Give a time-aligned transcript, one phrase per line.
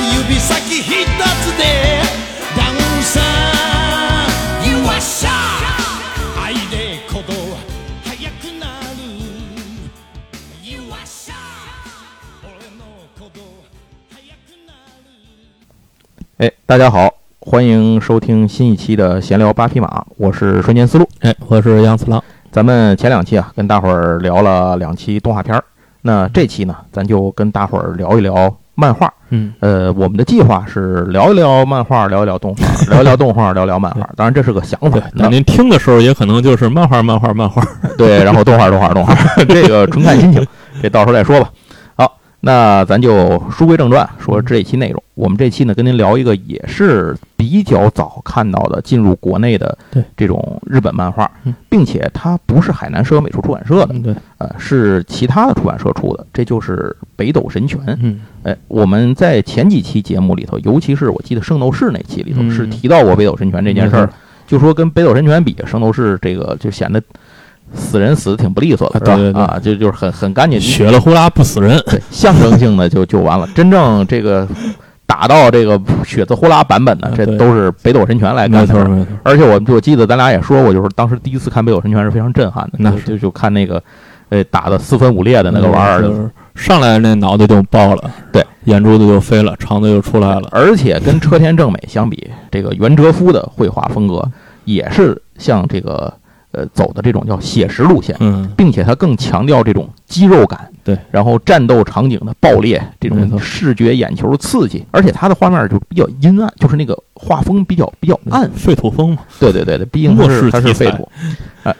[0.00, 1.62] 指先一つで
[2.56, 3.20] ダウンさ
[4.64, 5.34] You are s h y
[6.42, 7.32] 愛で鼓動
[8.02, 8.66] 速くな
[8.96, 8.98] る
[10.64, 11.38] You are s h y
[12.42, 13.40] 俺の鼓動
[14.10, 14.16] 速
[14.46, 14.72] くな
[15.04, 15.06] る
[16.38, 21.06] 哎，大家好，欢迎收听新一期的闲聊八匹马，我是瞬间思路。
[21.20, 22.22] 哎，我是杨次郎。
[22.50, 25.62] 咱们前两期啊，跟大伙儿聊了两期动画片儿，
[26.02, 29.11] 那这期呢，咱就跟大伙儿聊一聊 漫画。
[29.29, 34.09] 嗯，呃，我们的计划是聊一聊漫画，聊一聊动画， 聊一聊动画，聊聊漫画。
[34.15, 37.63] 当然，这是个想法。，那您听的时候也可能就是漫画、漫画、漫画。
[37.97, 39.15] 对，然后动画，动画，动画，
[39.47, 40.45] 这个纯看心情，
[40.81, 41.49] 这到时候再说吧。
[42.41, 45.01] 好，那咱就书归正传，说这一期内容。
[45.13, 49.77] 我们这期呢，跟您聊一个也是比较早看到的进入国内的
[50.17, 57.79] 这种日本漫画嗯，并且它不是海南社美术出版社的，呃，是其他的出版社出的，这就是北斗神拳。
[58.01, 62.49] 嗯，哎，我们在前几期节目里头，尤其是我记得圣斗士那期里头，嗯。
[62.49, 64.09] 是提到过北斗神拳这件事儿，
[64.47, 67.01] 就说跟北斗神拳比，圣斗士这个就显得
[67.73, 69.13] 死人死的挺不利索的，是吧？
[69.13, 71.81] 啊对对对啊，就就是很很干净，血了呼啦不死人。
[71.87, 73.47] 对，象征性的就就完了。
[73.55, 74.47] 真正这个
[75.05, 78.89] 打到这个血字呼啦版本的这都是北斗神拳来干没错，的事儿。
[78.89, 79.11] 没错。
[79.23, 83.81] 而且我我记得咱俩也说过，就是当时第一次看北斗神拳是非常震撼的，那就就就看那个，
[84.29, 90.47] 呃，打的四分五裂的那个玩意儿，就是上来那脑袋就爆了，对，眼珠子就飞了，肠子就出来了。
[90.51, 94.25] 而且跟车田正美相比，这个袁哲夫的绘画风格
[94.65, 96.13] 也是像这个
[96.51, 109.19] 呃走的这种叫写实路线，嗯，并且它更强调这种肌肉感，对，然后战斗场景的爆裂，这种视觉眼球刺激，而且它的画面就比较阴暗，就是那个画风比较比较暗，废土风嘛。
[109.39, 111.07] 对对对对，毕竟它是它是废土。
[111.63, 111.75] 哎，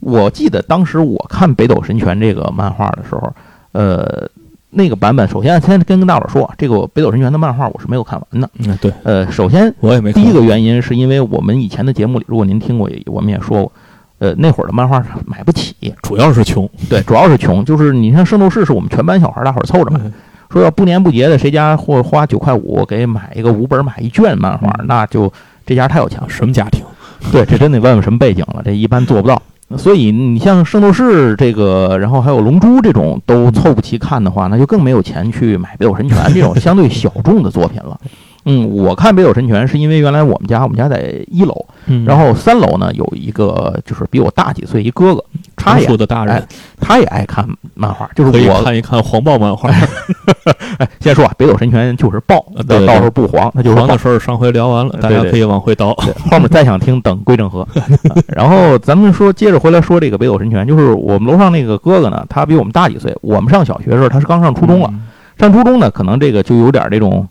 [0.00, 3.32] 我记得当时我看《北斗神拳》这个漫画的时候，
[3.72, 4.28] 呃，
[4.70, 8.50] 那个版本，首先先跟跟大伙说，这个《北斗神拳》的漫画我是没有看完的。
[8.58, 13.72] 嗯，对，呃，首先我也没看第一个原因是因为我们以前的节目里，如果您听过，也我们也说过，
[14.20, 16.70] 呃，那会儿的漫画买不起，主要是穷。
[16.88, 20.12] 对，主要是穷，就是你像《圣斗士》是我们全班小孩儿大伙儿凑着买，嗯
[20.52, 25.32] 说要不年不节的，谁家或花九块五给买一个五本买一卷漫画，嗯那就
[25.64, 26.26] 这家太有钱了。
[26.28, 26.84] 什么家庭？
[27.32, 29.40] 对，这真得问问什么背景了，这一般做不到。
[29.78, 37.96] 所以你像《圣斗士》这个，然后还有《龙珠》这种都凑不齐看的话，那就更没有钱去买《北斗神拳》这种相对小众的作品了。
[38.44, 45.24] 嗯，我看《北斗神拳》是因为原来我们家我们家在一楼，嗯，然后三楼呢有一个就是比我大几岁一哥哥，
[45.56, 46.46] 他成也熟的大人哎
[46.80, 49.70] 他也爱看漫画，就是我看一看黄暴漫画。
[50.78, 53.98] 哎，先说啊，《北斗神拳》就是爆，啊对对到时候不黄，那就是爆黄的。
[53.98, 55.92] 事儿上回聊完了，大家可以往回倒。
[56.30, 57.60] 后面再想听等归正和。
[57.76, 57.84] 啊
[58.28, 63.14] 然后咱们说，接着回来说这个北斗神拳，就是我们楼上那个哥哥呢，他比我们大几岁。
[63.20, 64.88] 我们上小学的时候，他是刚上初中了。
[64.90, 65.02] 嗯
[65.38, 67.26] 上初中呢，可能这个就有点这种，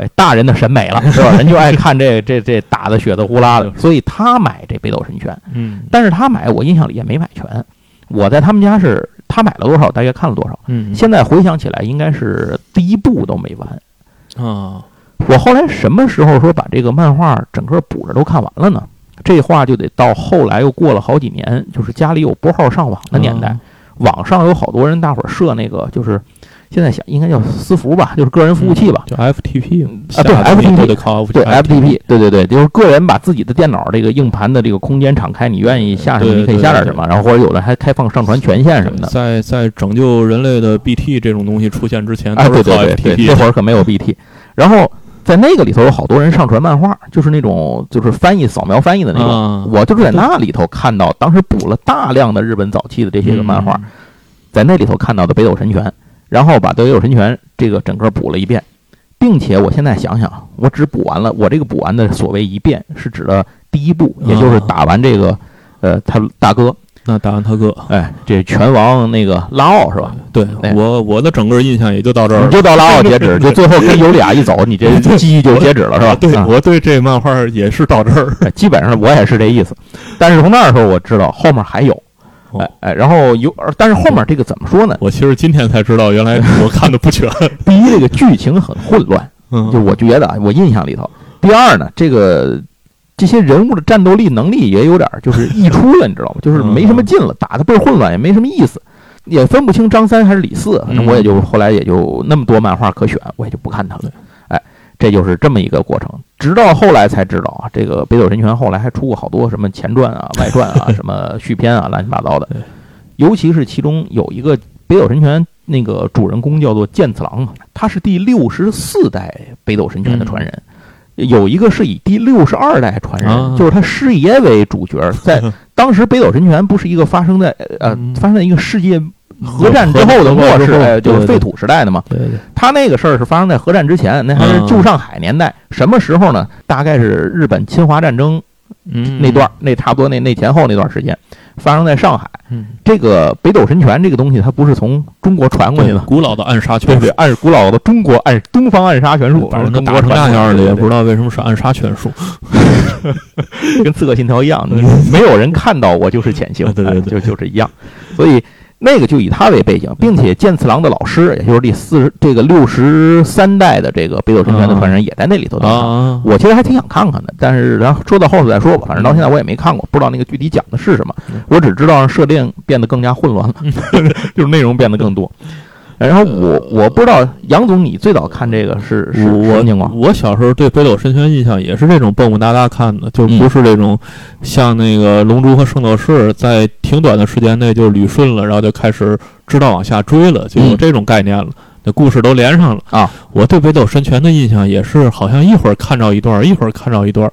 [0.00, 1.36] 哎，大人的审美了，是吧？
[1.36, 5.36] 人就爱看这这这打的血的呼啦的，所以他买这北斗神拳。
[5.52, 7.44] 嗯但是他买，我印象里也没买全。
[8.08, 10.58] 我在他们家是他买了多少，大概看了多少。
[10.66, 14.46] 嗯，现在回想起来，应该是第一部都没完。
[14.46, 14.82] 啊，
[15.28, 18.82] 我后来什么时候说把这个漫画整个补着都看完了呢？
[19.22, 23.60] 这话就得到后来又过了好几年，就是家里有拨号上网的年代，啊
[23.98, 26.18] 网上有好多人，大伙儿设那个就是
[26.70, 29.02] 现在想应该叫私服吧，就是个人服务器吧。
[29.06, 29.84] 就 FTP
[30.16, 39.08] 啊对 FTP 都得靠对 FTP，对对对，就是个人把自己的电脑这个硬盘的这个空间敞开，你愿意下什么你可以下点什么，然后或者有的还开放上传权限什么的。
[39.08, 44.16] 在在拯救人类的 BT 这种东西出现之前，哎，对对对那会儿可没有 BT，
[44.54, 44.88] 然后
[45.24, 49.28] 在那个里头有好多人上传漫画，就是那种就是翻译扫描翻译的那种。
[49.28, 53.82] 啊我就是在那里头看到，当时补了大量的日本早期的这些个漫画，嗯
[54.52, 55.80] 在那里头看到的《北斗神拳》，
[56.30, 58.62] 然后把《北斗神拳》这个整个补了一遍，
[59.18, 65.36] 并且我现在想想，我只补完了，我这个补完的所谓一遍是指的第一部，也就是打完这个，
[65.80, 66.74] 呃，他大哥，
[67.04, 70.14] 那打完他哥，哎，这拳王那个拉奥是吧？
[70.32, 72.46] 对哎我我的整个印象也就到这儿了。
[72.46, 76.14] 你就到拉奥截止， 就最后跟尤里亚一走，你这记忆就截止了是吧？
[76.14, 78.32] 对啊我对这漫画也是到这儿。
[78.42, 79.74] 哎基本上我也是这意思。
[80.18, 82.02] 但是从那儿的时候我知道后面还有，哦
[82.58, 84.96] 哎哎，然后有，但是后面这个怎么说呢？
[85.00, 87.28] 我其实今天才知道，原来我看的不全。
[87.64, 91.08] 第一，这个剧情很混乱，就嗯，我觉得啊，我印象里头。
[91.40, 92.60] 第二呢，这个
[93.16, 96.36] 这些人物的战斗力能力也有点就是溢出了，你知道吗？
[96.42, 98.80] 就是没什么劲了，打的倍儿混乱，也没什么意思。
[99.26, 104.02] 也分不清张三还是李四，反正嗯我也就后来也就那么多漫画可选，我也就不看它了。
[104.06, 104.10] 哎，
[105.00, 106.08] 这就是这么一个过程。
[106.38, 112.48] 直到后来才知道啊，这个北斗神拳后来还出过好多什么前传啊、外传啊、 什么续篇啊，乱七八糟的。
[113.16, 114.56] 尤其是其中有一个
[114.86, 120.62] 北斗神拳那个主人公叫做剑次郎，他是第六十四代北斗神拳的传人。
[121.16, 125.42] 有一个是以第六十二代传人，啊就是他师爷为主角，在
[125.74, 128.98] 当时北斗神拳不是一个发生在呃嗯发生在一个世界
[129.44, 132.02] 核战之后的末世，哎就是废土时代的嘛。
[132.08, 135.54] 对对对，他那个事儿是发生在核战之前，那还是旧上海年代。
[135.70, 136.46] 什么时候呢？
[136.66, 138.42] 大概是日本侵华战争
[138.90, 141.16] 嗯，那段儿，那差不多那那前后那段时间，
[141.56, 142.28] 发生在上海。
[142.52, 152.10] 嗯，这个北斗神拳这个东西，它不是从中国传过去的，古老的暗杀拳术对对，，按古老的中国暗东方暗杀拳术，反正都打成那样了，也不知道为什么是暗杀拳术。
[153.84, 154.68] 跟刺客信条一样，
[155.12, 157.70] 没有人看到我就是潜行，对对对哎就就是一样。
[158.16, 158.42] 所以
[158.82, 165.78] 那个就以他为背景，并且剑次郎的老师，也就是第四十这个六十三代的这个北斗神拳的传人，也在那里头登场。
[165.78, 168.86] 啊，我其实还挺想看看的，但是然后说到后头再说吧。
[168.88, 171.14] 反正到现在我也没看过，不知道那个具体讲的是什么。
[171.48, 173.54] 我只知道让设定变得更加混乱了，
[174.34, 175.30] 就是内容变得更多。
[176.06, 179.98] 然后我我不知道杨总，你最早看这个是是什么情我况？
[179.98, 183.98] 我小时候对北斗神拳印象也是这种蹦蹦哒哒看的，就不是这种
[184.40, 191.48] 像那个龙珠和圣斗士在挺短的时间内就捋顺了，然后就开始知道往下追了，就有嗯这种概念了。
[191.84, 193.10] 那故事都连上了啊！
[193.32, 197.30] 我对北斗神拳的印象也是，好像一会儿看着一段，一会儿看着一段，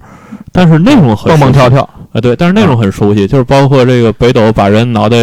[0.52, 1.82] 但是内容很蹦蹦跳跳，
[2.12, 5.18] 啊，对，但是内容很熟悉，就是包括这个北斗把人脑袋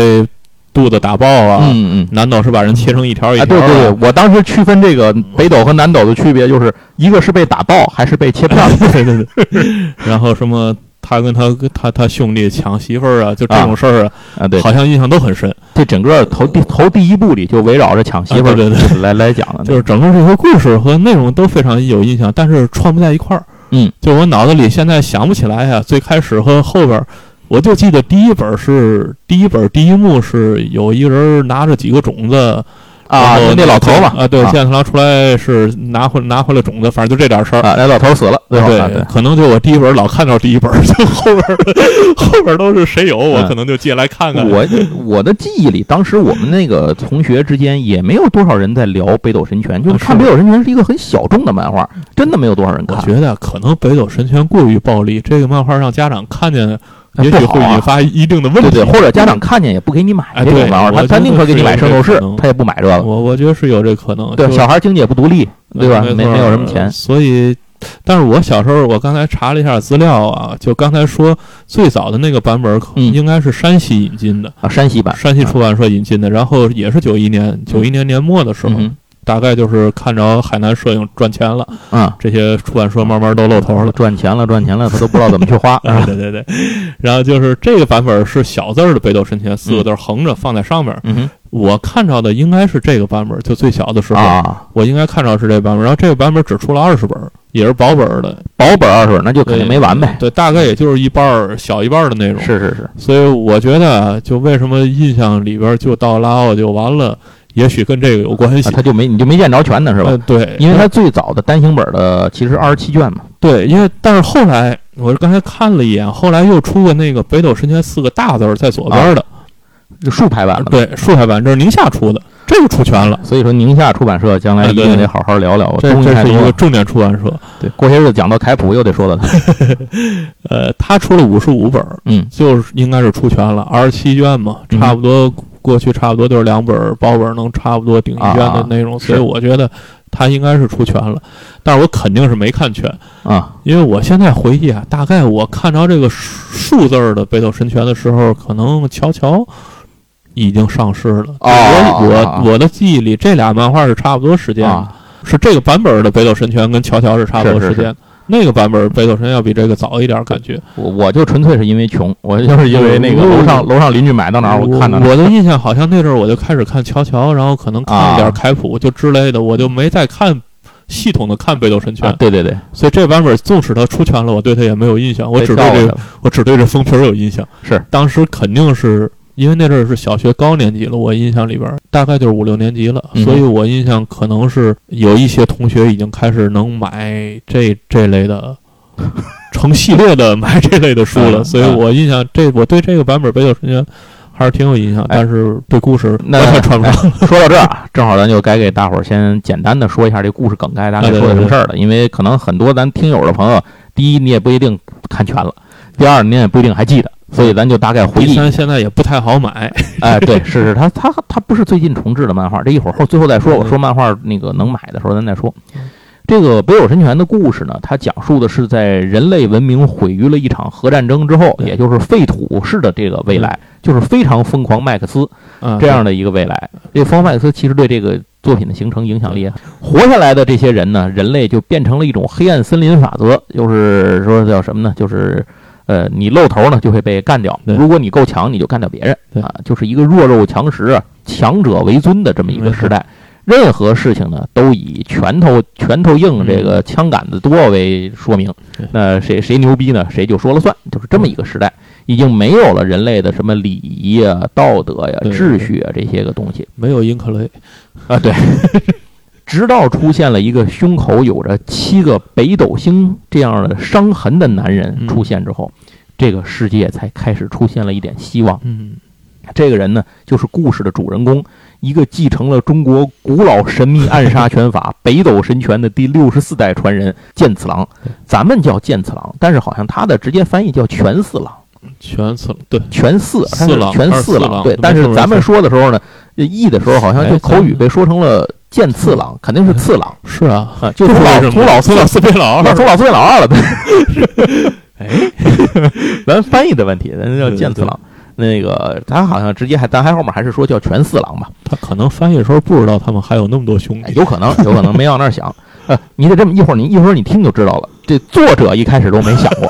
[0.74, 2.08] 肚子打爆啊，嗯嗯。
[2.10, 8.68] 南斗是把人切成一条一啊，条的、对对对，我当时区分这个北斗和南斗的区别，就是一个是被打爆，还是被切片儿。
[8.92, 9.64] 对 对对，
[10.04, 14.10] 然后什么他跟他他他兄弟抢媳妇儿啊，就这种事儿啊，
[14.40, 15.54] 啊，对，好像印象都很深。
[15.74, 18.98] 这整个头第头第一部里就围绕着抢媳妇儿啊对对对。
[19.00, 23.44] 来来讲的，就是整个这个故事和内容都非常有印象，但是串不在一块儿。
[23.70, 27.06] 嗯，就我脑子里现在想不起来呀、最开始和后边儿，
[27.54, 32.64] 我就记得第一本是第一本第一幕是有一个人拿着几个种子
[33.06, 37.60] 啊，那老头嘛，啊，对，啊剑次郎出来是拿回拿回了种子，反正就这点事儿。
[37.60, 41.56] 啊，那老头死了，对啊对，可能就我第一本老看到第一本，就后边儿
[42.16, 44.48] 后边儿都是谁有，我嗯可能就借来看看。
[44.48, 44.66] 我
[45.04, 52.96] 我的记忆里，当时我们那个同学之间也没有多少人在聊《北斗神拳》，就看《北斗神拳》是一个很小众的漫画，真的没有多少人看。
[52.96, 56.76] 我觉得可能北斗神拳过于暴力，这个漫画让家长看见，
[57.22, 58.70] 也许会引发一定的问题。
[58.70, 63.02] 对对，或者家长看见也不给你买哎这种漫画，他对我觉得他宁可给你买圣斗士他也不买这个。
[63.02, 64.34] 我我觉得是有这可能。
[64.36, 66.00] 对，小孩经济也不独立，对吧？
[66.00, 66.90] 没没没有什么钱。
[66.90, 67.54] 所以。
[68.02, 83.92] 但是我小时候，我刚才查了一下资料啊，就刚才说最早的那个版本，可嗯应该是山西引进的，啊，山西版，山西出版社引进的，然后也是九一年，九一年年末的时候，嗯大概就是看着海南摄影赚钱了，嗯，这些出版社慢慢都露头了。
[83.92, 85.74] 赚钱了，赚钱了，他都不知道怎么去花。
[85.84, 86.44] 啊，对对对，
[86.98, 90.96] 然后就是这个版本是小字儿的《北斗神拳》，四个字横着放在上面。
[91.04, 95.82] 嗯我看到的应该是这个版本，就最小的时候，啊，我应该看到是这版本。
[95.84, 97.16] 然后这个版本只出了二十本，
[97.52, 100.16] 也是薄本的，薄本二十本，那就肯定没完呗。
[100.18, 102.42] 对，大概也就是一半儿小一半儿的内容。
[102.42, 107.16] 是是是，所以我觉得啊，就为什么印象里边就到拉奥就完了，
[107.54, 108.72] 也许跟这个有关系啊，。
[108.74, 110.18] 他就没你就没见着全呢，是吧呃？
[110.18, 113.22] 对，因为他最早的单行本的其实二十七卷嘛。
[113.40, 119.24] 对，因为但是后来我刚才看了一眼，后来又出个那个《北斗神拳》四个大字在左边的，
[120.00, 123.18] 就竖排版的，，对，竖排版，这是宁夏出的，这个出全了。
[123.22, 126.50] 所以说宁夏出版社将来一定得好好聊聊，这这是一个。
[126.52, 129.28] 重点出版社，对，过些日子讲到凯普又得说到他。
[130.48, 135.32] 呃，他出了五十五本，嗯就是应该是出全了，二十七卷嘛，嗯差不多
[135.64, 139.06] 过去差不多就是两本儿薄本儿能差不多顶一卷的啊内容，是。
[139.06, 139.70] 所以我觉得
[140.10, 141.18] 他应该是出全了，
[141.62, 142.86] 但是我肯定是没看全，
[143.22, 149.42] 啊，因为我现在回忆啊，大概我看着这个数字儿的《北斗神拳》的时候，可能乔乔
[150.34, 151.34] 已经上市了。
[151.40, 151.48] 哦
[152.02, 154.68] 我我我的记忆里，这俩漫画是差不多时间
[155.24, 157.74] 是这个版本的《北斗神拳》跟乔乔是差不多是是。
[157.74, 157.96] 时间。
[158.26, 160.60] 那个版本《北斗神》要比这个早一点，感觉。
[160.76, 165.10] 我我就纯粹是因为穷， 我就是因为那个楼上楼上邻居买到哪儿，我看到哪儿。
[165.10, 170.40] 我的印象好像那阵儿我就开始看乔乔，然后可能看一点啊凯普就之类的，我就没再看
[170.88, 177.46] 系统的看《北斗神拳》啊，对对对，所以这版本纵使它出拳了，我对它也没有印象，我只对这个我只对这封皮儿有印象。
[177.62, 188.56] 是当时肯定是因为那阵儿是小学高年级了，我印象里边儿大概就是五六年级了，嗯所以我印象可能是有一些同学已经开始能买这这类的。
[189.52, 193.82] 成系列的买这类的书了，嗯所以我印象这我对这个版本《北斗神拳》
[194.32, 196.94] 还是挺有印象，哎但是对故事那完全穿不上。
[197.26, 203.60] 说到这儿啊，正好咱就该给大伙儿先简单的说一下这故事梗概大概说的什么事儿了，因为可能很多咱听友的朋友，
[203.96, 205.52] 第一你也不一定看全了，
[205.96, 208.50] 第二你也不一定还记得，所以咱就大概回忆第三。
[208.50, 213.56] 现在也不太好买， 哎，对，是是，它它它不是最近重置的漫画，这一会儿后最后再说。
[213.56, 215.52] 我嗯说漫画那个能买的时候咱再说。
[216.26, 225.28] 这个北斗神拳的故事呢，它讲述的是在人类文明毁于了一场核战争之后，也就是废土式的这个未来，就是非常疯狂麦克斯
[225.60, 226.70] 啊，这样的一个未来。
[226.94, 229.50] 这个疯狂麦克斯其实对这个作品的形成影响力，
[229.80, 234.94] 活下来的这些人呢，人类就变成了一种黑暗森林法则，就是说叫什么呢？
[234.96, 235.44] 就是。
[235.86, 239.42] 呃，你露头呢就会被干掉，如果你够强，你就干掉别人。
[239.42, 243.04] 啊，就是一个弱肉强食啊，强者为尊的这么一个时代。
[243.44, 248.50] 任何事情呢，都以拳头拳头硬、嗯这个枪杆子多为说明。
[248.90, 250.06] 那谁谁牛逼呢？
[250.08, 251.70] 谁就说了算，就是这么一个时代，
[252.06, 255.30] 已经没有了人类的什么礼仪啊、道德呀、对。
[255.30, 256.66] 秩序啊这些个东西。
[256.74, 257.50] 没有英克雷，
[258.06, 258.18] 啊。
[258.18, 258.32] 对，
[259.46, 265.70] 直到出现了一个胸口有着七个北斗星这样的伤痕的男人嗯出现之后，
[266.16, 268.58] 这个世界才开始出现了一点希望。
[268.62, 268.94] 嗯，
[269.54, 271.44] 这个人呢，就是故事的主人公，
[271.80, 277.86] 一个继承了中国古老神秘暗杀拳法北斗神拳的第六十四代传人剑次郎。
[278.24, 281.52] 咱们叫剑次郎，但是好像他的直接翻译叫全四郎，
[282.00, 284.62] 全次对，全四，四郎拳他是四郎郎。
[284.62, 286.00] 对，但是咱们说的时候呢，
[286.36, 294.72] 译的时候好像就哎口语被说成了剑次郎，肯定是次郎 是啊，啊，就从老从老从老四变老二，那从老四变老二了，对。
[294.98, 295.08] 哎，
[296.26, 298.00] 咱翻译的问题，咱叫剑次郎。
[298.34, 301.48] 那个他好像直接还，咱还后面还是说叫全四郎吧。
[301.64, 305.54] 他可能翻译的时候不知道他们还有那么多兄弟，哎有可能，有可能没往那儿想。
[305.86, 307.88] 呃，你得这么一会儿，你一会儿你听就知道了。
[308.04, 309.68] 这作者一开始都没想过。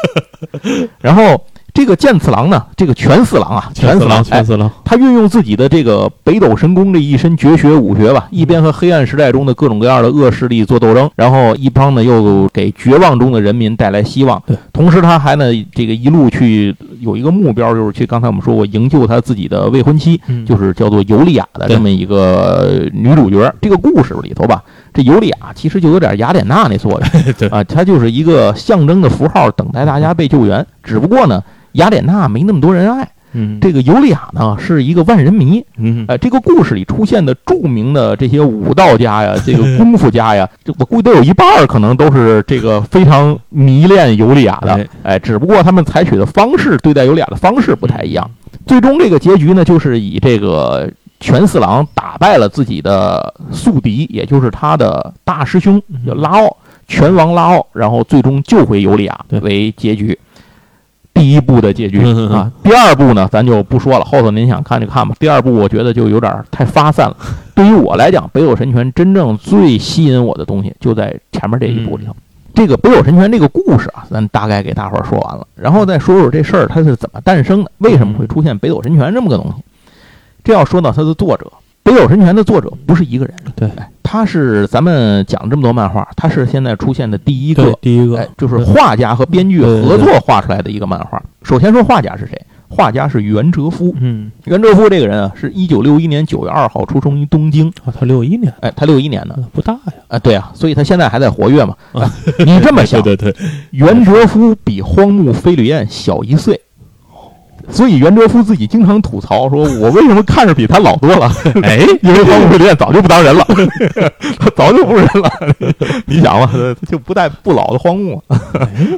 [0.98, 1.38] 然后
[1.74, 14.40] 这个剑次郎呢，这个全四郎啊，全四郎，，四郎哎全，四郎，他运用自己的这个北斗神功这一身绝学武学吧，一边和黑暗时代中的各种各样的恶势力做斗争，然后一方呢又给绝望中的人民带来希望。
[14.46, 14.56] 对。
[14.72, 16.72] 同时他还呢这个一路去
[17.04, 20.44] 有一个目标，就是去刚才我们说过营救他自己的未婚妻，嗯。
[20.44, 23.54] 就是叫做尤利亚的这么一个女主角。
[23.60, 27.00] 这个故事里头吧，这尤利亚其实就有点雅典娜那作用。
[27.38, 27.48] 对。
[27.48, 30.66] 啊，她就是一个象征的符号，等待大家被救援。
[30.82, 31.42] 只不过呢，
[31.72, 35.64] 雅典娜没那么多人爱，嗯，这个尤利亚呢是一个万人迷。
[35.76, 44.88] 嗯，哎，这个故事里出现的著名的这些武道家呀，这个 功夫家呀，这我估计都有一半儿可能都是这个非常迷恋尤利亚的哎。
[45.02, 48.30] 哎，只不过他们采取的方式，对待尤利亚的方式不太一样。
[48.66, 60.18] 最终这个结局呢，就是以这个拳四郎打败了自己的宿敌，也就是他的大师兄嗯叫拉奥拳王拉奥，然后最终救回尤利亚为结局。
[61.14, 65.14] 第一部的结局啊，第二部呢，咱就不说了，后头您想看就看吧。
[65.18, 67.16] 第二部我觉得就有点太发散了。
[67.54, 72.14] 对于我来讲，《北斗神拳》真正最吸引我的东西就在前面这一部里头。
[72.52, 79.62] 这个《北斗神拳》这个故事啊，咱大概给大伙儿说完了，然后再说说这事儿它是怎么诞生的，为什么会出现北斗神拳这么个东西。
[80.42, 81.46] 这要说到它的作者，
[81.84, 91.22] 《北斗神拳》的作者不是一个人，对哎，他是咱们讲这么多漫画，他是现在出现的第一个，第一个哎，就是画家和编剧合作画出来的一个漫画。
[91.42, 92.40] 首先说画家是谁？
[92.66, 93.94] 画家是袁哲夫。
[94.00, 97.68] 嗯，袁哲夫这个人啊，是一九六一年九月二号出生于东京。
[97.84, 101.76] 啊，他六一年，哎，他六一年的，不大呀，啊，对啊，所以他现在还在活跃嘛。
[101.92, 106.58] 啊、你这么 想，对对对，袁哲夫比荒木飞吕彦小一岁，
[107.70, 111.30] 所以袁哲夫自己经常吐槽说：“我为什么看着比他老多了？
[111.62, 113.44] 哎， 因为荒木飞吕彦早就不当人了，
[114.38, 115.30] 他 早就不是人了。
[116.06, 118.22] 你想吧， 他就不带不老的荒木，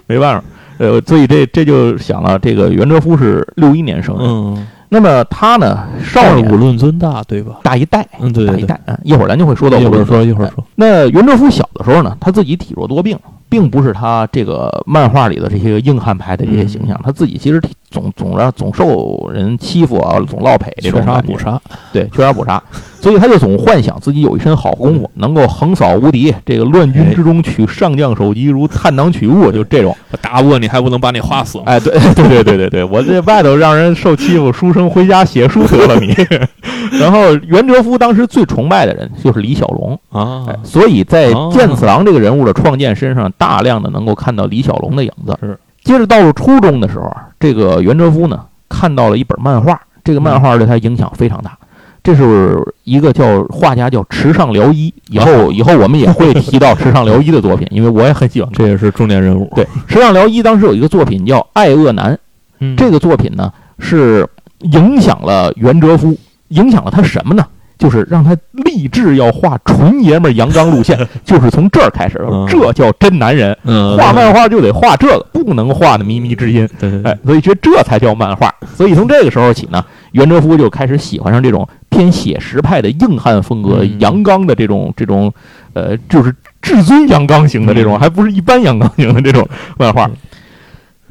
[0.06, 0.44] 没办法。
[0.78, 6.46] 呃，所以这这就想了，这个袁哲夫是六一年生人，嗯，那么他呢，少年。
[6.46, 7.54] 二五论尊大，对吧？
[7.62, 8.80] 大一代，嗯，对对对，大一代。
[8.84, 13.18] 嗯，一会儿咱就会说到一会儿说一会儿说，那袁哲夫小的时候呢，他自己体弱多病，
[13.48, 21.58] 并不是他这个漫画里的这些硬汉派的这些形象，他自己其实体总总让总受人欺负啊，总落赔这缺啥补，啥，
[21.94, 22.62] 对，缺啥补啥，
[23.00, 29.96] 所以他就总幻想自己有一身好功夫，能够横扫无敌，这个乱军之中取上将首级如探囊取物，就这种。
[30.10, 31.64] 我打不过你还不能把你画死吗？
[31.64, 36.14] 哎，对 对对对对对，我这外头让人受欺负，书生回家写书得了你。
[37.00, 39.98] 然后袁哲夫当时最崇拜的人就是李小龙。
[40.10, 45.34] 啊哎，，所以在哦剑次郎这个人物的创建身上，大量的能够看到李小龙的影子。
[45.40, 45.58] 是。
[45.86, 51.56] 接着到了初中的时候啊，这个袁哲夫呢看到了一本漫画，这个漫画对他影响非常大。
[52.02, 58.50] 这是一个叫画家叫池上辽一，以后 以后我们也会提到池上辽一的作品，因为我也很喜欢。
[58.52, 59.48] 这也是重点人物。
[59.54, 62.12] 对，池上辽一当时有一个作品叫《爱恶男》，
[62.58, 64.26] 嗯，这个作品呢是
[64.62, 67.46] 影响了袁哲夫，影响了他什么呢？
[67.78, 73.56] 就是让他立志要画纯爷们儿阳刚路线， 就是从这儿开始嗯，这叫真男人。
[73.64, 76.68] 嗯，画漫画就得画这个，不能画的靡靡之音。
[77.04, 78.52] 哎，所以觉得这才叫漫画。
[78.74, 85.32] 所以从这个时候起呢，袁哲夫就开始喜欢上这种偏写实派的硬汉风格、嗯阳刚的这种这种，
[85.72, 89.46] 呃，就是至尊阳刚型的这种，嗯还不是一般阳刚型的这种
[89.78, 90.16] 漫画嗯。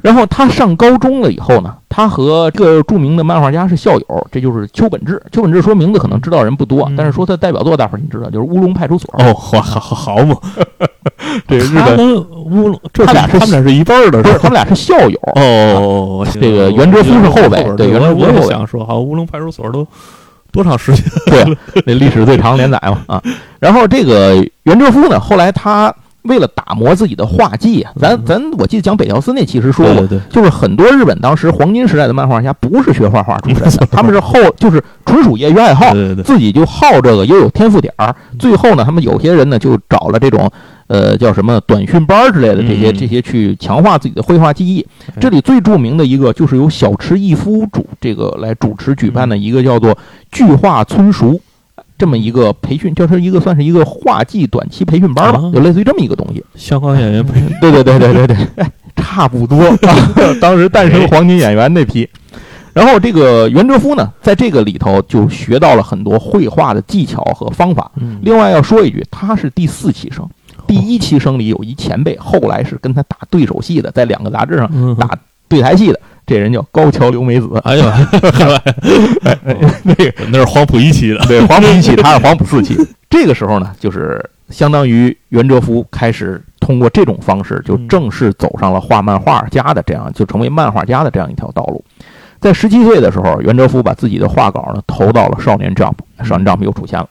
[0.02, 5.20] 然后他上高中了以后呢，他和这个著名的漫画家是校友，这就是邱本志。
[5.32, 9.12] 邱本志说名字可能知道人不多，嗯但是说他代表作大伙儿你知道，就是《乌龙派出所》。
[9.24, 10.36] 哦，好好好好嘛，
[11.48, 15.18] 这日本跟乌龙，这他俩是他们俩是一辈儿的，不是他们俩是校友。
[15.34, 19.84] 哦，行这个袁哲夫是后辈对袁哲夫我是后辈也想说，好，乌龙派出所都
[20.52, 21.04] 多长时间？
[21.26, 23.22] 对，那历史最长连载嘛啊。
[23.58, 25.92] 然后这个袁哲夫呢，后来他
[26.26, 38.14] 为了打磨自己的画技啊，咱咱我记得讲北条司那其实说过，就是很多日本当时黄金时代的漫画家不是学画画出身的， 他们是后就是纯属业余爱好，对对对，自己就好这个，又有天赋点儿。
[38.38, 40.50] 最后呢，他们有些人呢就找了这种
[40.88, 42.96] 呃叫什么短训班之类的这些嗯。
[42.96, 44.86] 这些去强化自己的绘画技艺。
[45.08, 49.96] 哎这里最著名的一个就是由小池一夫主这个来主持举办的一个叫做
[50.30, 51.40] “巨画村熟”
[51.98, 56.44] 这么一个培训，就是一个算是一个画技短期培训班吧啊，就类似于这么一个东西。
[56.54, 59.58] 香港演员培训，对对对对对对，哎， 差不多。
[60.40, 62.08] 当时诞生黄金演员那批。
[62.74, 67.90] 然后这个袁哲夫呢，在这个里头就学到了很多绘画的技巧和方法。
[67.96, 70.28] 嗯另外要说一句，他是第四期生，
[70.66, 75.08] 第一期生里有一前辈，后来是跟他打对手戏的，在两个杂志上嗯打
[75.48, 77.48] 对台戏的，这人叫高桥留美子。
[77.64, 78.08] 哎呀，
[79.84, 82.76] 那个那是黄埔一期的，对黄埔一期， 他是黄埔四期。
[83.08, 91.84] 这个时候呢，就是相当于袁哲夫开始通过这种方式，就正式走上了画漫画家的这样，就成为漫画家的这样一条道路。
[92.40, 95.92] 在十七岁的时候，袁哲夫把自己的画稿呢投到了《少年 Jump》，
[96.26, 97.08] 《少年 Jump》又出现了。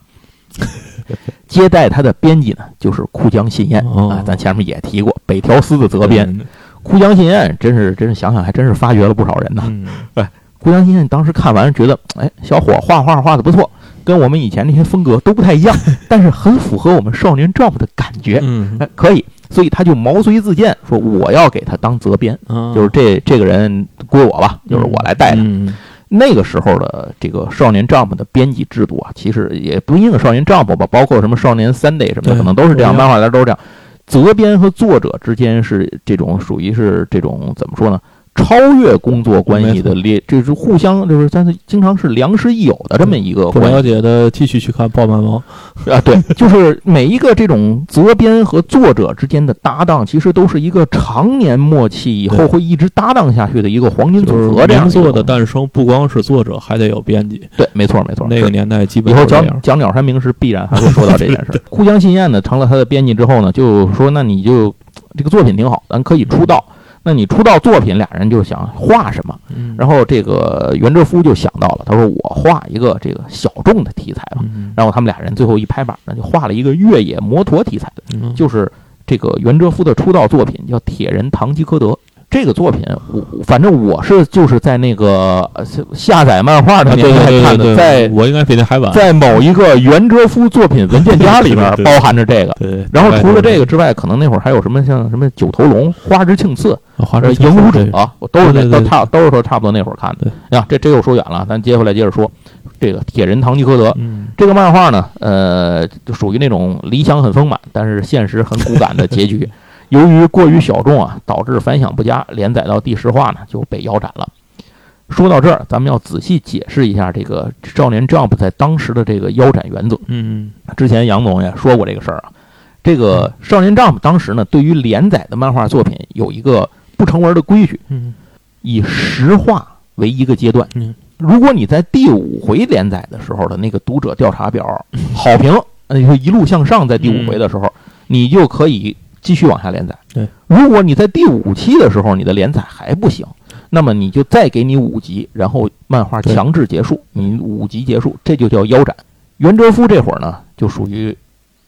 [1.48, 6.40] 接待他的编辑呢，就是库江信彦哦啊，咱前面也提过，北条司的责编。
[6.86, 9.64] 嗯库江信彦真是真是想想还真是发掘了不少人呢。
[9.66, 10.28] 嗯，
[10.60, 13.70] 顾江信彦当时看完觉得，哎，小伙画画画的不错，
[14.04, 15.76] 跟我们以前那些风格都不太一样，
[16.08, 22.74] 但是很符合我们少年 Jump 的感觉，嗯，哎，可以，所以他就毛遂自荐，说我要给他当责编，啊。
[22.74, 25.42] 就是这这个人归我吧，就是我来带他。
[25.42, 25.74] 嗯。
[26.08, 32.96] 那个时候的这个少年 Jump 的编辑制度啊，其实也不一定少年 Jump 吧，包括什么少年 Sunday 什么的，可能都是这样。
[32.96, 33.60] 漫画家都是这样。
[34.06, 38.00] 责编和作者之间是这种属于是这种怎么说呢？
[38.36, 45.42] 超越工作关系的列，这是互相就是，但是经常是良师益友的这么一个不关系了解的继续去看爆漫王，
[45.90, 46.00] 啊。
[46.04, 54.68] 对， 就是每一个这种责编和作者之间的搭档，其实都是一个常年默契，以后会一直搭档下去的一个黄金组合。
[54.68, 57.42] 这样名作的诞生，不光是作者，还得有编辑。
[57.56, 58.28] 对，没错没错。
[58.30, 59.46] 那个年代基以后讲。
[59.62, 61.62] 讲鸟山明时，必然还会说到这件事。
[61.72, 64.76] 互相信任呢，成了他的编辑之后呢，就说那你就
[65.18, 66.64] 这个作品挺好，咱可以出道。
[67.08, 69.40] 那你出道作品，俩人就想画什么？
[69.56, 74.42] 嗯然后这个袁哲夫就想到了，他说我画一个这个小众的题材吧。
[74.42, 78.72] 嗯然后他们俩人最后一拍板呢，就画了一个越野摩托题材的，嗯就是
[79.06, 81.88] 这个袁哲夫的出道作品叫《铁人唐吉诃德》。
[82.36, 88.92] 这个作品，我反正我是就是在那个呃下载漫画的年代看的，在我应该比那还晚。
[88.92, 92.52] 在某一个袁哲夫作品文件夹里面 对对对包含着这个。
[92.60, 100.30] 对，然后除了这个，之外，可能那会儿还有什么像什么九头龙、花之庆次、呃华山影武者对，我都是那都差都是说差不多那会儿看的。
[100.50, 102.30] 呀，这这又说远了，咱接回来接着说
[102.82, 103.96] 这个铁人堂吉诃德。
[103.98, 109.50] 嗯这个漫画呢，呃，就属于那种理想很丰满，但是现实很骨感的结局。
[109.90, 114.28] 由于过于小众啊，导致反响不佳，连载到第十话呢就被腰斩了。
[115.10, 120.00] 说到这儿，咱们要仔细解释一下这个《少年 Jump》在当时的这个腰斩原则。
[120.08, 122.32] 嗯之前杨总也说过这个事儿啊。
[122.84, 126.68] 这个《少年 Jump》当时呢，对于连载的漫画作品有一个
[126.98, 128.16] 不成文的规矩，嗯
[128.62, 130.68] 以十话为一个阶段。
[130.74, 135.54] 嗯如果你在第五回连载的时候的那个读者调查表好评，
[135.88, 137.72] 那，就一路向上，在第五回的时候，
[138.08, 139.98] 你就可以继续往下连载。
[140.14, 143.26] 对，如果你在第五期的时候你的连载还不行，
[143.72, 148.96] 那么你就再给你五集，然后漫画强制结束，你五集结束，这就叫腰斩。
[149.38, 151.18] 袁哲夫这会儿呢，就属于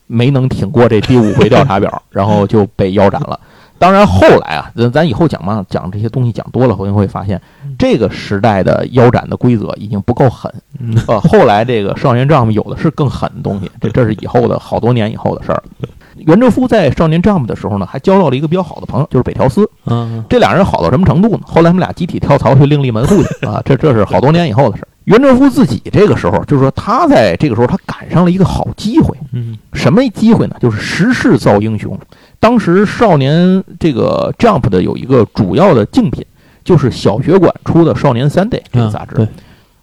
[0.06, 3.38] 没能挺过这第五回调查表， 然后就被腰斩了。
[3.80, 7.40] 当然后来啊，咱咱以后讲嘛，讲这些东西讲多了，会会发现
[7.78, 10.52] 这个时代的腰斩的规则已经不够狠。
[10.80, 15.62] 嗯呃，后来这个少年 Jump 有的是更狠的东西，这这是以后的好多年以后的事儿。
[16.26, 19.68] 袁哲夫在少年 Jump 的时候呢，还交到了一个比较好的朋友，就是北条司。
[19.86, 21.40] 嗯，这俩人好到什么程度呢？
[21.44, 24.86] 后来他们俩集体跳槽去另立门户去 啊，这这是好多年以后的事。
[25.04, 30.56] 袁哲夫自己这个时候，就是说他在这个时候他赶上了一个好机会，嗯什么机会呢？
[30.60, 31.98] 就是时势造英雄。
[32.38, 36.24] 当时少年这个 Jump 的有一个主要的竞品，
[36.62, 39.14] 就是小学馆出的《少年 Sunday》这个杂志。
[39.16, 39.28] 对，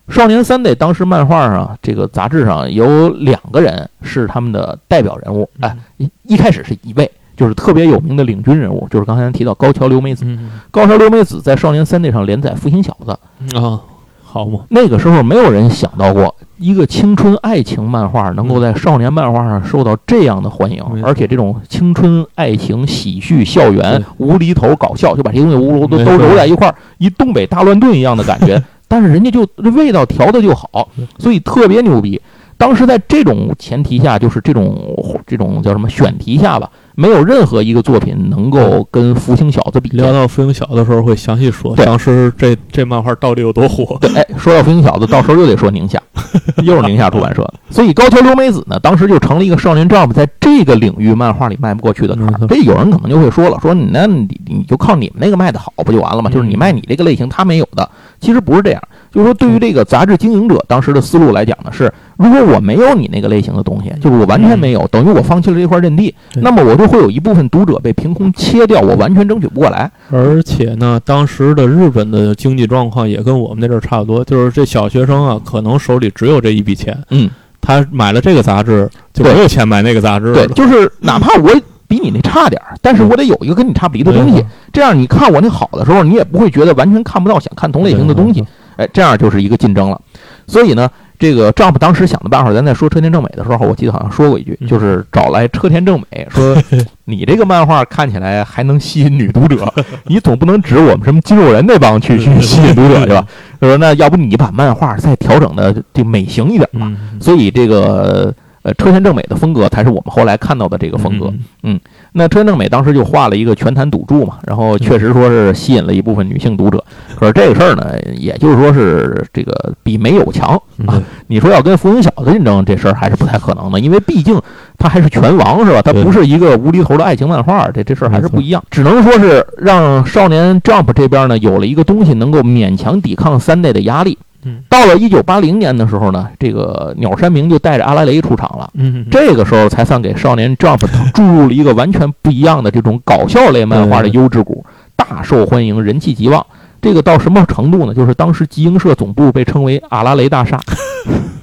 [0.07, 10.23] 少年 Sunday 当时漫画上这个杂志上有两个人是他们的代表人物，哎，一一开始是一位，就是特别有名的领军人物，就是刚才提到高桥留美子。
[10.25, 13.17] 嗯高桥留美子在少年 Sunday 上连载《福星小子》，
[13.59, 13.81] 啊，
[14.23, 28.61] 好嘛，那个时候没有人想到过一个青春爱情漫画能够在少年漫画上受到这样的欢迎而且这种青春爱情、喜剧、校园、无厘头、搞笑，就把这些东西无都都揉在一块儿，一东北大乱炖一样的感觉。
[28.87, 32.21] 但是人家就这味道调的就好，所以特别牛逼。
[32.57, 43.97] 当时在这种前提下，就是这种这种叫什么选题下吧，没有任何一个作品能够跟《福星小子》比聊到《福星小子》的时候会详细说，当时这这漫画到底有多火。
[43.99, 46.01] 对，哎，说到福星小子，到时候又得说宁夏，
[46.63, 47.47] 又是宁夏出版社。
[47.69, 52.31] 所以高桥留美子呢，当时就成了一个少年 Jump 在这个领域漫画里迈不过去的坎儿。
[52.31, 56.29] 没错这有人可能就会说了，说你那你你就靠你们那个卖的好不就完了吗？
[56.29, 57.89] 就是你卖你这个类型，他没有的。
[58.19, 58.81] 其实不是这样，
[59.15, 69.89] 就是说对于这个杂志经营者当时的思路来讲呢，是如果我没有你那个类型的东西，就是我完全没有，等于我放弃了这块阵地，那么我就会有一部分读者被凭空切掉，我完全争取不过来。
[70.11, 77.29] 而且呢，当时的日本的经济状况也跟我们那阵儿差不多，就是这小学生啊，可能手里只有这一笔钱，嗯，
[77.61, 80.49] 他买了这个杂志，就没有钱买那个杂志对，了。
[80.49, 81.49] 就是哪怕我
[81.87, 84.43] 比你那差点儿，但是我得有一个跟你差不离的东西。
[84.73, 88.43] 这样你看我那好的时候，你也不会觉得完全看不到想看同类型的东西。
[88.77, 89.99] 哎，这样就是一个竞争了。
[90.47, 96.55] 所以呢，这个 Jump 当时想的办法，咱在说车田正美的时候，我记得好像说过一句，嗯就是找来车田正美说，
[97.05, 99.71] 你这个漫画看起来还能吸引女读者，
[100.05, 103.25] 你总不能指我们什么肌肉人那帮去去吸引读者对吧？
[103.59, 106.81] 他说那要不你把漫画再调整的就美型一点吧。
[106.81, 108.31] 嗯，所以这个
[108.65, 111.31] 呃车田正美的风格才是我们后来看到的这个风格。
[111.61, 111.79] 嗯
[112.13, 116.83] 那车田正美当时就画了一个拳坛赌注嘛，然后确实说是吸引了一部分女性读者。
[117.15, 121.03] 可是这个事儿呢，也就是说是这个比没有强嗯啊。
[121.27, 124.41] 你说要跟福音小子竞争，这事儿还是不太可能的，因为毕竟
[124.79, 125.83] 他还是拳王是吧？
[125.83, 128.63] 他不是一个无厘头的爱情漫画，这这事儿还是不一样。
[128.71, 134.17] 只能说是让少年 Jump 这边呢有了一个东西能够勉强抵抗三代的压力。
[134.45, 138.69] 嗯到了一九八零年的时候呢，这个鸟山明就带着阿拉蕾出场了。
[138.75, 146.45] 嗯，这个时候才算给少年 Jump 注入了一个完全不一样的这种搞笑类漫画的优质股，大受欢迎，人气极旺。
[146.81, 147.93] 这个到什么程度呢？
[147.93, 150.59] 就是当时集英社总部被称为阿拉蕾大厦。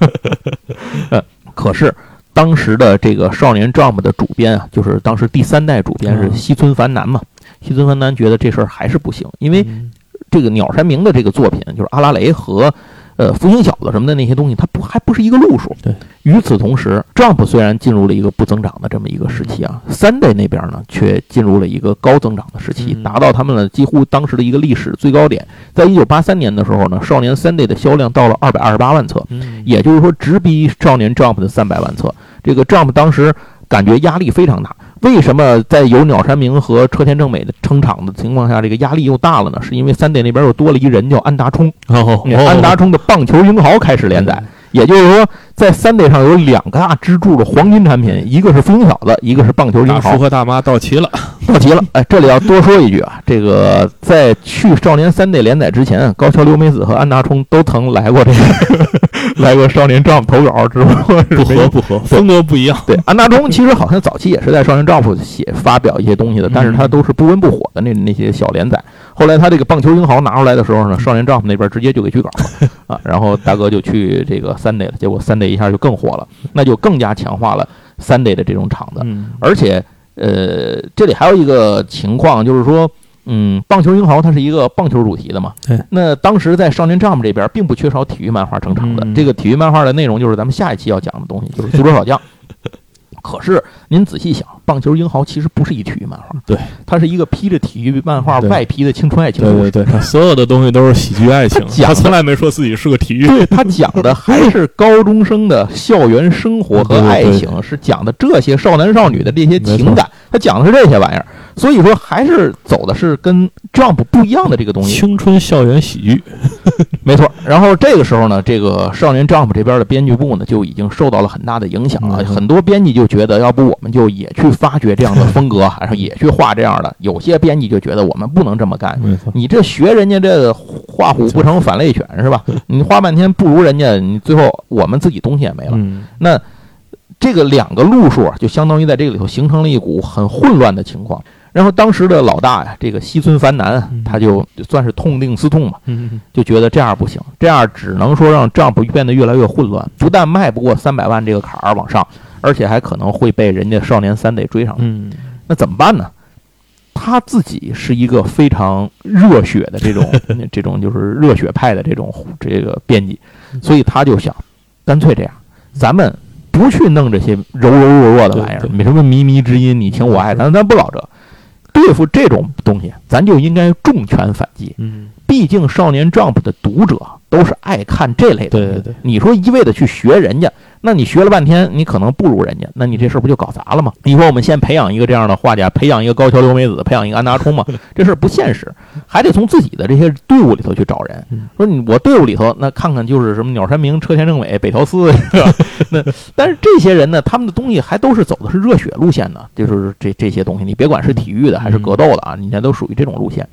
[1.10, 1.20] 呃，
[1.54, 1.92] 可是
[2.32, 7.20] 当时的这个少年 Jump 的主编啊，就是当时第三代主编是嗯西村繁男嘛。
[7.60, 9.90] 西村繁男觉得这事儿还是不行，因为嗯
[10.32, 12.74] 这个鸟山明的这个作品，就是阿拉蕾和
[13.16, 15.76] 呃福星小子什么的那些东西，它不还不是一个路数。
[15.82, 15.94] 对。
[16.22, 25.46] 与此同时，Jump 虽然进入了一个不增长的这么一个时期啊，Sunday 那边呢却进入了一个高增长的时期，嗯达到他们的几乎当时的一个历史最高点。
[25.74, 32.14] 在一九八三年的时候呢，少年 Sunday 的销量到了二百二十八万册，嗯也就是说直逼少年 Jump 的三百万册。
[32.42, 33.34] 这个 Jump 当时
[33.68, 34.74] 感觉压力非常大。
[35.02, 39.58] 为什么在有鸟山明和车田正美的撑场的情况下，这个压力又大了呢？
[39.60, 49.94] 是因为三 day 那边又多了一人叫安达充，哦，安达充的棒球英豪开始连载，也就是说，在三 day 上有两个大支柱的黄金产品，一个是风小子，一个是棒球英豪。
[49.94, 50.18] 大豪叔。
[50.22, 51.10] 和大妈到齐了，
[51.46, 58.38] 到齐了，哎，这里要多说一句啊，这个在去少年三 day 连载之前，高桥留美子和安达充都曾来过这个
[59.42, 62.76] 来个少年 Jump 投稿，只不过是不合不合，风格不一样。
[62.86, 68.82] 对，安大中其实好像早期也是在少年 Jump 写发表一些东西的，但是他都是不温不火的那那些小连载。
[69.14, 77.68] 后来他这个棒球英豪拿出来的时候呢，少年 Jump 那边直接就给拒稿了 啊，然后大哥就去这个 Sunday 了，结果 Sunday 一下就更火了，那就更加强化了
[77.98, 79.00] Sunday 的这种场子。
[79.04, 79.82] 嗯而且，
[80.16, 82.90] 呃，这里还有一个情况就是说。
[83.24, 85.52] 嗯，棒球英豪它是一个棒球主题的嘛？
[85.66, 85.78] 对。
[85.90, 89.04] 那当时在少年 Jump 这边，并不缺少体育漫画撑场的。
[89.06, 92.20] 嗯这个体育漫画的内容就是咱们下一期要讲的东西，就是足球小将。
[93.22, 99.70] 可是您仔细想，棒球英豪其实不是一体育漫画，对，它是一个披着体育漫画外皮的青春爱情对故事。
[99.70, 103.24] 对对，他所有的东西都是喜剧爱情，讲他从来没说自己是个体育。
[103.28, 111.24] 对他讲的还是高中生的校园生活和爱情，是讲的这些少男少女的这些情感，他讲的是这些玩意儿。
[111.54, 114.98] 所以说，还是走的是跟 Jump 不一样的这个东西。
[114.98, 116.22] 青春校园喜剧，
[117.04, 117.30] 没错。
[117.44, 122.24] 然后这个时候呢，这个少年 Jump 这边的编剧部呢，就已经受到了很大的影响了。
[122.24, 126.96] 很多编辑就觉得，要不我们就也去发掘这样的风格， 还是也去画这样的。
[127.00, 128.98] 有些编辑就觉得，我们不能这么干。
[129.34, 132.42] 你这学人家这画虎不成反类犬是吧？
[132.68, 135.78] 你画半天不如人家，你最后我们自己东西也没了。
[136.18, 136.40] 那
[137.22, 141.22] 这个两个路数啊就相当于在这个里头形成了一股很混乱的情况。
[141.52, 145.78] 然后当时的老大呀，这个西村繁男，他就算是痛定思痛嘛，
[146.32, 152.04] 就觉得这样不行，这样只能说让账簿变得越来越混乱，不但迈不过三百万这个坎儿往上，
[152.40, 154.76] 而且还可能会被人家少年三得追上。
[155.46, 156.10] 那怎么办呢？
[156.94, 160.10] 他自己是一个非常热血的这种
[160.50, 163.18] 这种就是热血派的这种这个编辑，
[163.60, 164.34] 所以他就想，
[164.84, 165.32] 干脆这样，
[165.72, 166.14] 咱们
[166.52, 171.08] 不去弄这些柔柔弱弱的玩意儿，没什么靡靡之音，你情我爱，咱咱不老这。
[171.72, 174.74] 对付这种东西，咱就应该重拳反击。
[174.76, 177.00] 嗯，毕竟少年 Jump 的读者
[177.32, 178.50] 都是爱看这类的。
[178.50, 180.52] 对对对，你说一味的去学人家。
[180.84, 183.92] 那你学了半天，你可能不如人家，那你这事儿不就搞砸了吗？
[184.02, 187.64] 你说我们先培养一个这样的画家，培养一个高桥留美子，培养一个安达充嘛？
[187.94, 188.68] 这事儿不现实，
[189.06, 191.24] 还得从自己的这些队伍里头去找人。
[191.56, 195.12] 说你我队伍里头，那看看就是什么鸟山明、车田正美、北条司，
[195.90, 196.02] 那
[196.34, 203.48] 但是这些人呢，他们的东西还都是走的是热血路线的，就是这这些东西，你别管是体育的还是格斗的啊，你家都属于这种路线。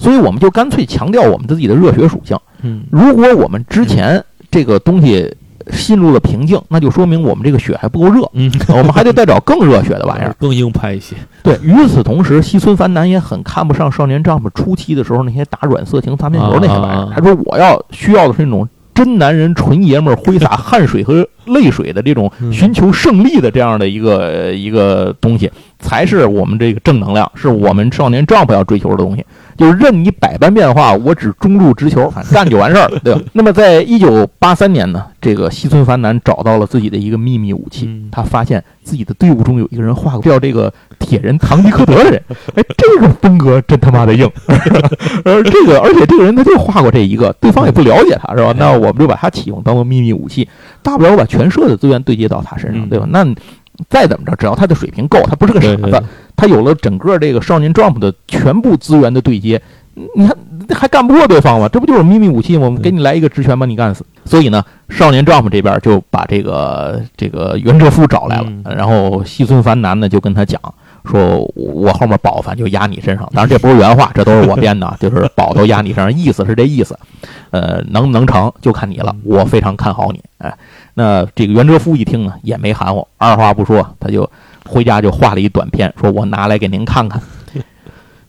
[0.00, 2.36] 所以我们就干脆强调我们自己的热血属性。
[2.62, 5.32] 嗯，如果我们之前这个东西。
[5.70, 11.14] 陷入了瓶颈，那就说明我们这个血还不够热，嗯， 我们还得再找更热血的玩意儿，更硬派一些。
[11.44, 25.48] 对，与此同时，西村繁男也很看不上少年丈夫初期的时候那些打软色情擦边球那些玩意儿，他说我要需要的是那种真男人、纯爷们儿挥洒汗水和泪水的这种寻求胜利的这样的一个一个东西，
[25.80, 29.24] 才是我们这个正能量，是我们少年丈夫要追求的东西。
[29.56, 33.20] 就是任你百般变化，我只中路直球， 干就完事儿了，对吧？
[33.34, 42.22] 那么，在一九八三年呢，这个西村繁男找到了自己的一个秘密武器，他发现自己的队伍中有一个人画过叫这个铁人唐吉诃德的人，
[42.54, 44.26] 哎，这个风格真他妈的硬，
[45.26, 48.54] 而这个，而且这个人他就画过这一个，对方也不了解他，是吧？
[48.56, 50.48] 那我们就把他启用当做秘密武器，
[50.82, 53.06] 大不了我把全社的资源对接到他身上，对吧？
[53.10, 53.26] 那。
[53.88, 56.02] 再怎么着，只要他的水平够，他不是个傻子，
[56.36, 59.60] 他有了整个这个少年 Jump 的全部资源的对接，
[60.14, 60.36] 你看
[60.74, 61.68] 还干不过对方吗？
[61.72, 62.66] 这不就是秘密武器吗？
[62.66, 64.04] 我们给你来一个直拳把你干死。
[64.24, 70.60] 所以呢，少年 Jump 这边就把这个这个袁哲夫找来了，然后西村繁男呢就跟他讲
[71.04, 73.28] 说，我后面宝反就压你身上。
[73.34, 76.96] 当然这不是原话，这都是我编的， 就是宝都压你身上，意思是这意思。
[77.50, 80.54] 呃，能不能成就看你了，我非常看好你，哎。
[80.94, 84.28] 那这个袁哲夫一听呢，也没含糊，二话不说，他就
[84.66, 87.20] 回家就画了一短片，说我拿来给您看看。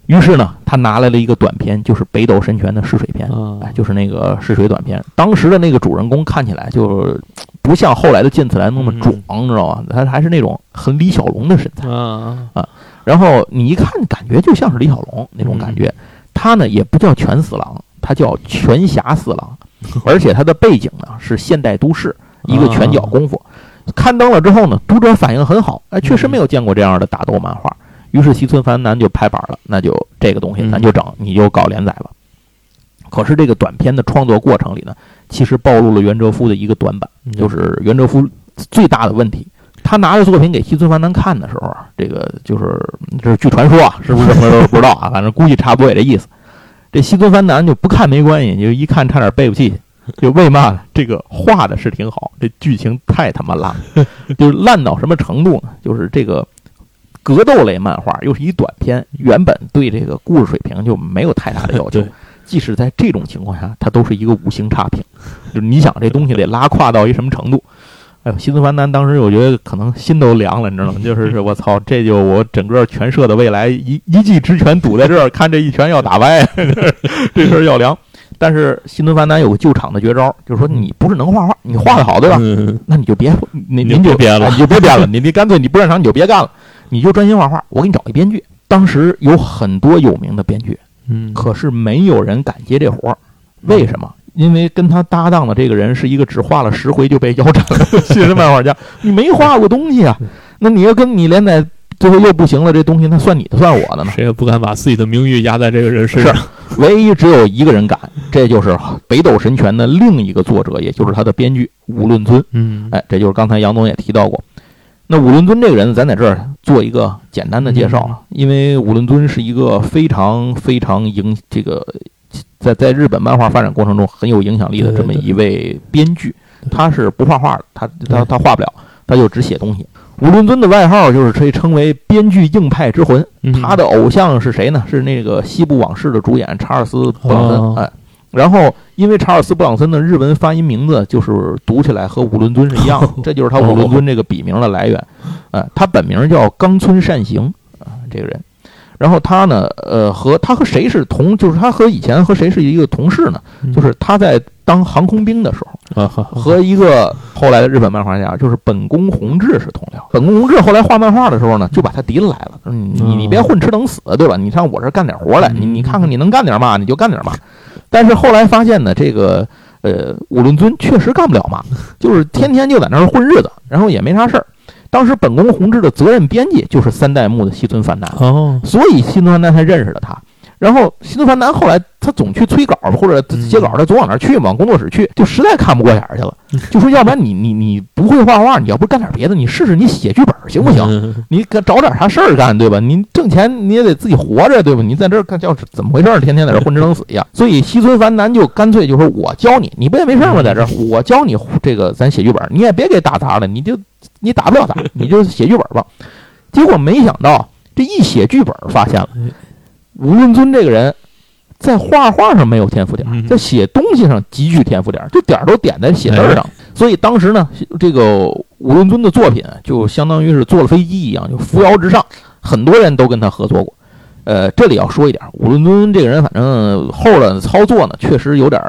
[0.07, 3.29] 于是呢，他拿来了一个短片，就是北斗神拳的试水片，
[3.61, 5.01] 哎，就是那个试水短片。
[5.15, 7.17] 当时的那个主人公看起来就
[7.61, 9.13] 不像后来的剑次郎那么壮，
[9.47, 9.83] 知道吧？
[9.89, 12.67] 他还是那种很李小龙的身材啊啊。
[13.05, 15.93] 然后你一看，感觉就像是李小龙那种感觉。
[16.33, 19.57] 他呢，也不叫拳四郎，他叫拳侠四郎，
[20.05, 22.13] 而且他的背景呢是现代都市。
[22.43, 23.41] 一个拳脚功夫，
[23.95, 27.75] 刊登了之后呢，读者反应很好，哎，确实没有见过这样的打斗漫画。
[28.11, 32.09] 于是西村繁男就拍板了，那就这个东西咱就整，你就搞连载吧。
[33.09, 34.93] 可是这个短片的创作过程里呢，
[35.29, 38.27] 其实暴露了袁哲夫的一个短板，就是袁哲夫
[38.69, 39.47] 最大的问题。
[39.83, 42.77] 他拿着作品给西村繁男看的时候啊，这个就是
[43.21, 46.27] 这是据传说啊，是不是什么都不知道啊，反正估计差不多也这意思。
[46.91, 49.73] 这西村繁男就不看没关系，就一看差点背不气。
[50.17, 53.75] 就为嘛这个画的是挺好，这剧情太他妈烂，
[54.37, 55.69] 就是烂到什么程度呢？
[55.83, 56.45] 就是这个
[57.23, 62.03] 格斗类漫画又是一短片，原本对这个故事水平就没有太大的要求，
[62.45, 65.03] 即使在这种情况下，它都是一个五星差评。
[65.53, 67.63] 就是你想这东西得拉胯到一什么程度？
[68.23, 70.99] 哎呦，西斯凡南当时我觉得可能心都凉了，你知道吗？
[71.03, 76.43] 就是我操，这就我整个全社的未来一一技之拳堵在这儿，看这一拳要打歪，
[77.33, 77.97] 这事儿要凉。
[78.41, 82.39] 但是新村繁男有个救场的绝招，就是说你不是能画画，你画的好对吧？
[82.87, 83.31] 那你就别
[83.69, 86.49] 您您就别了，你就别编了，你你干脆你不擅长你就别干了，
[86.89, 87.63] 你就专心画画。
[87.69, 90.75] 我给你找一编剧，当时有很多有名的编剧，
[91.07, 93.17] 嗯，可是没有人敢接这活儿，
[93.61, 94.11] 为什么？
[94.33, 100.17] 因为跟他搭档的这个人是一个只画了十回就被腰斩的 新人漫画家，你没画过东西啊，
[100.57, 101.63] 那你要跟你连载。
[101.99, 104.11] 最后又不行了，这东西那算你的算我的呢？
[104.15, 106.35] 谁也不敢把自己的名誉压在这个人身上。
[106.73, 107.99] 是，唯一只有一个人敢，
[108.31, 112.43] 这就是北斗神拳的另一个作者，也就是他的编剧武论尊。
[112.51, 114.41] 嗯，哎，这就是刚才杨总也提到过。
[115.07, 121.85] 那武论尊这个人，咱在这儿做一个简单的介绍了，因为武论尊是一个非常非常影这个
[122.59, 126.33] 在在日本漫画发展过程中很有影响力的这么一位编剧，
[126.69, 128.73] 他是不画画的，他他他画不了，
[129.05, 129.85] 他就只写东西。
[130.21, 133.25] 五伦尊的外号就是可以称为编剧硬派之魂，
[133.61, 134.83] 他的偶像是谁呢？
[134.87, 137.91] 是那个《西部往事》的主演查尔斯·布朗森，哎。
[138.29, 145.07] 然后，因为查尔斯·布朗森的日文发音名字就是读起来和武伦尊是一样的， 这就是他武伦尊这个笔名的来源。
[145.49, 148.39] 哎，他本名叫冈村善行啊，这个人。
[149.01, 151.35] 然后他呢，呃，和他和谁是同？
[151.35, 153.41] 就是他和以前和谁是一个同事呢？
[153.73, 156.07] 就是他在当航空兵的时候，
[156.39, 159.99] 和一个后来的日本漫画家，就是本宫弘志是同僚。
[160.11, 162.59] 本宫弘志后来画漫画的时候呢，就把他提了来了。
[163.03, 164.37] 你你别混吃等死，对吧？
[164.37, 167.33] 你上我这干点活来，你你看看你能干点嘛，你就干点嘛。
[167.89, 169.47] 但是后来发现呢，这个
[169.81, 171.63] 呃武伦尊确实干不了嘛，
[171.99, 174.45] 就是天天就在那儿混日子，然后也没啥事儿。
[174.91, 180.15] 当时本宫弘志的责任编辑就是三代目的西村繁男，哦，所以西村繁男才认识了他。
[180.59, 186.31] 然后西村繁男后来他总去催稿或者接稿，他总往那儿去，往工作室去，就实在看不过眼去了，
[186.69, 191.15] 就说要不然你你你不会画画，你要不干点别的，你试试你写剧本行不行？
[191.29, 192.79] 你找点啥事儿干，对吧？
[192.79, 194.83] 你挣钱你也得自己活着，对吧？
[194.83, 196.19] 你在这儿干叫怎么回事？
[196.19, 197.25] 天天在这混吃等死一样。
[197.33, 200.43] 所以西村繁男就干脆就说我教你，你不也没事吗？
[200.43, 203.75] 在这儿我教你这个咱写剧本，你也别给打杂了，你就
[204.21, 205.85] 你打不了他，你就写剧本吧。
[206.53, 209.09] 结果没想到这一写剧本，发现了。
[209.95, 210.95] 吴润尊这个人，
[211.59, 216.49] 在画画上没有天赋点，在写东西上极具天赋点，这点都点在写字上。
[216.73, 217.47] 所以当时呢，
[217.79, 218.27] 这个
[218.59, 222.03] 吴润尊的作品就相当于是坐了飞机一样，就扶摇直上，
[222.39, 223.73] 很多人都跟他合作过。
[224.31, 228.61] 呃，这里要说一点，吴伦敦这个人，反正后的操作呢，确实有点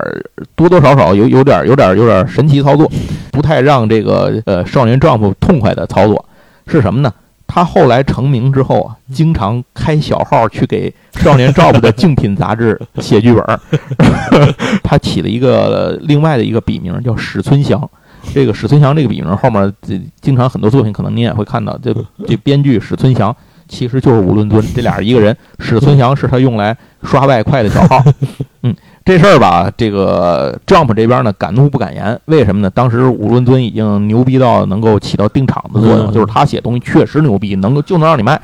[0.56, 2.90] 多多少少有有点有点有点神奇操作，
[3.30, 6.24] 不太让这个呃少年丈夫痛快的操作
[6.66, 7.12] 是什么呢？
[7.46, 10.90] 他后来成名之后啊，经常开小号去给
[11.22, 13.60] 《少年 Jump》的竞品杂志写剧本。
[14.82, 17.88] 他起了一个另外的一个笔名叫史村祥。
[18.32, 19.72] 这个史村祥这个笔名后面，
[20.20, 21.78] 经常很多作品可能您也会看到。
[21.82, 21.94] 这
[22.26, 23.36] 这编剧史村祥
[23.72, 25.34] 其实就是五伦尊， 这俩人一个人。
[25.58, 28.02] 史孙祥是他用来刷外快的小号。
[28.62, 28.74] 嗯。
[29.04, 32.16] 这事儿吧，这个 Jump 这边呢，敢怒不敢言。
[32.26, 32.70] 为什么呢？
[32.70, 38.40] 当时五伦尊已经牛逼到能够起到定场的作用，就是他写东西确实牛逼，能够就能让你卖。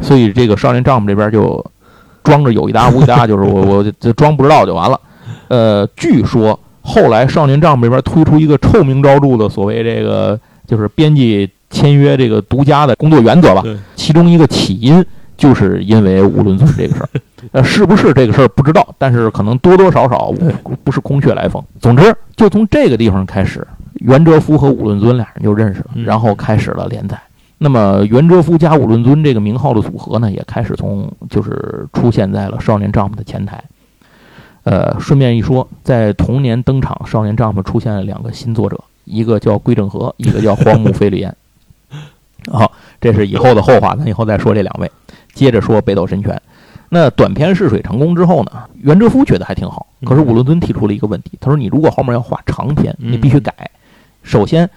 [0.00, 1.64] 所以这个少年 Jump 这边就
[2.22, 5.00] 装着有一搭无一搭， 就是我我就装不知道就完了。
[5.48, 13.62] 呃，据说后来少年 Jump 这边推出一个臭名昭著的所谓这个就是编辑签约这个独家的工作原则吧，
[13.94, 15.04] 其中一个起因。
[15.36, 17.08] 就是因为五伦尊这个事儿，
[17.52, 20.32] 呃，是不是这个事儿不知道，但是可能多多少少
[20.82, 21.62] 不是空穴来风。
[21.78, 23.62] 总之，就从这个地方开始，
[23.96, 27.20] 袁哲夫和五伦尊俩人就认识了，然后开始了连载。
[27.58, 33.62] 那么，袁哲夫加五伦尊这个名号的组合呢，也开始从就是出现在了《少年 Jump》的前台。
[34.62, 41.36] 呃，顺便一说，在同年登场，《少年 Jump》出现了两个新作者，一个叫龟正和，一个叫荒木飞吕彦。
[42.52, 44.90] 好，这是以后的后话，咱以后再说这两位。
[45.34, 46.40] 接着说北斗神拳，
[46.88, 49.86] 那短篇试水成功之后呢，袁哲夫觉得还挺好。
[50.04, 53.52] 可是武伦尊提出了一个问题，他说：“你如果后面要画长篇，你必须改。
[54.22, 54.68] 首先，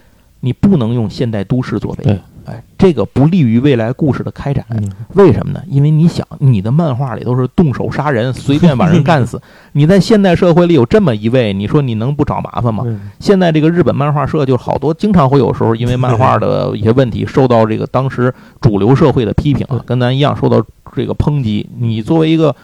[0.41, 2.19] 你不能用现代都市做背景。”
[2.49, 4.65] 哎，这个不利于未来故事的开展。
[5.13, 5.61] 为什么呢？
[5.67, 9.41] 因为你想，你的漫画里都是动手杀人，随便把人干死。
[9.73, 12.83] 你在现代社会里有这么一位，你说你能不找麻烦吗？
[13.19, 20.63] 现在这个日本漫画社就好多，经常会有时候因为漫画的一些问题，受到这个当时主流社会的批评啊，跟咱一样受到
[20.95, 21.69] 这个抨击。
[21.77, 22.55] 你作为一个。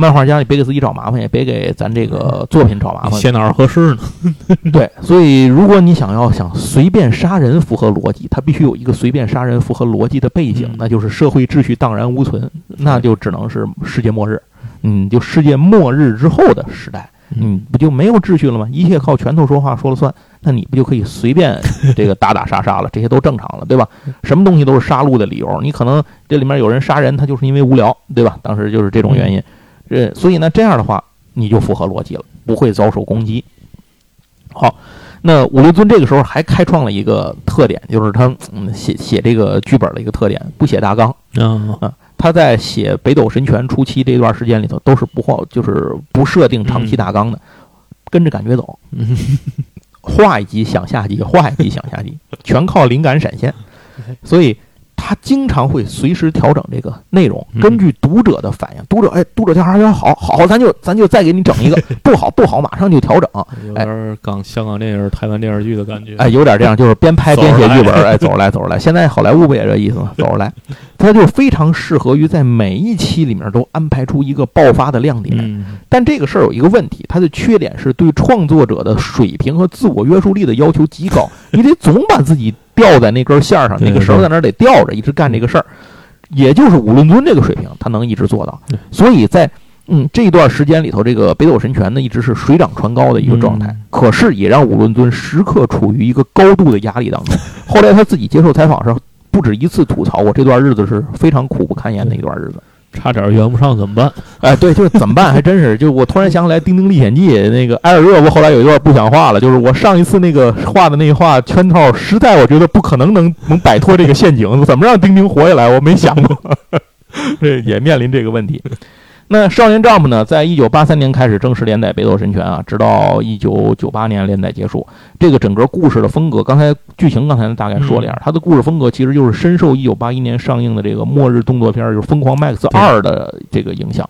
[0.00, 3.20] 漫画家，你别给自己找麻烦，也别给咱这个作品找麻烦。
[3.20, 3.98] 写哪儿合适呢？
[4.72, 14.40] 对，所以如果你想要想随便杀人符合逻辑，它必须有一个随便杀人符合逻辑的背景，那就是社会秩序荡然无存，那就只能是世界末日。
[14.82, 18.68] 嗯，就世界末日之后的时代，嗯，不就没有秩序了吗？
[18.70, 21.58] 一切靠拳头说话说了算，那你不就可以随便
[21.96, 22.88] 这个打打杀杀了？
[22.92, 23.88] 这些都正常了，对吧？
[24.22, 25.58] 什么东西都是杀戮的理由。
[25.60, 28.38] 你可能这里面有人杀人，他就是因为无聊，对吧？
[28.42, 29.42] 当时就是这种原因。
[29.88, 31.02] 这所以呢，这样的话
[31.34, 33.44] 你就符合逻辑了，不会遭受攻击。
[34.52, 34.74] 好，
[35.22, 38.34] 那武六尊这个时候还开创了一个特点，就是他
[38.74, 41.14] 写写这个剧本的一个特点，不写大纲。
[41.80, 47.40] 啊，他在写北斗神拳初期这段时间里头，都是不画，就是不设定长期大纲的，
[48.10, 48.78] 跟着感觉走，
[50.00, 53.54] 画一集想下集，画一集想下集，全靠灵感闪现。
[54.22, 54.56] 所以。
[55.08, 63.26] 他经常会随时调整这个内容，嗯根据读者的反应，读者哎，读者调查员好好，咱就咱就再给你整一个， 不好不好，马上就调整。
[63.66, 66.14] 有点港香港电影、台湾电视剧的感觉。
[66.18, 68.78] 哎，有点这样，就是边拍边写剧本，哎，走着来，走着来。
[68.78, 70.12] 现在好莱坞不也这意思吗？
[70.18, 70.52] 走着来，
[70.98, 75.34] 他就非常适合于在每一期里面都安排出一个爆发的亮点。
[75.40, 85.66] 嗯，但这个事儿有一个问题，它的缺点是对创作者的水平和自我约束力的要求极高， 你得总把自己吊在那根线上，那个绳在那儿得吊着，一直干这个事儿。
[86.30, 88.60] 也就是五论尊这个水平，他能一直做到。
[88.90, 89.50] 所以在
[89.86, 97.34] 嗯这一段时间里头，这个北斗神拳呢一直是水涨船高的一个状态嗯，可是也让五论尊时刻处于一个高度的压力当中。
[97.66, 98.94] 后来他自己接受采访时，
[99.30, 102.62] 不止一次吐槽过这段日子是非常苦不堪言的一段日子。
[102.92, 104.12] 差点圆不上怎么办？
[104.40, 105.32] 哎，对，就是怎么办？
[105.32, 115.68] 还真是，就我突然想起来《丁丁历险记》那个艾尔热我后来有一段不想画了，就是我上一次那个画的那画圈套，实在我觉得不可能能能摆脱这个陷阱，怎么让丁丁活下来？
[115.68, 116.40] 我没想过，
[117.40, 118.62] 这也面临这个问题。
[119.30, 124.86] 那《少年 Jump》呢，在一九八三年开始正式连载《北斗神拳》啊，直到一九九八年连载结束。
[125.18, 134.08] 这个整个故事的风格，刚才剧情刚才大概说了一下，它的故事风格其实就是深受一九八一年上映的这个末日动作片，就是《疯狂 Max 二》的这个影响。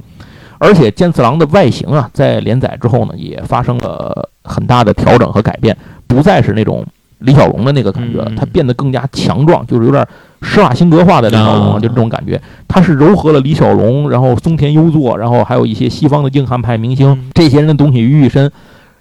[0.58, 6.84] 而且剑次郎的外形啊，在连载之后呢，也发生了很大的调整和改变，不再是那种
[7.18, 10.06] 李小龙的那个感觉他变得更加强壮，就是有点
[10.42, 12.40] 施瓦辛格化的李小龙，啊就这种感觉。
[12.66, 18.50] 他是糅合了李小龙，然后松田优作，然后还有一些西方的硬汉派明星嗯这些人的东西于一身。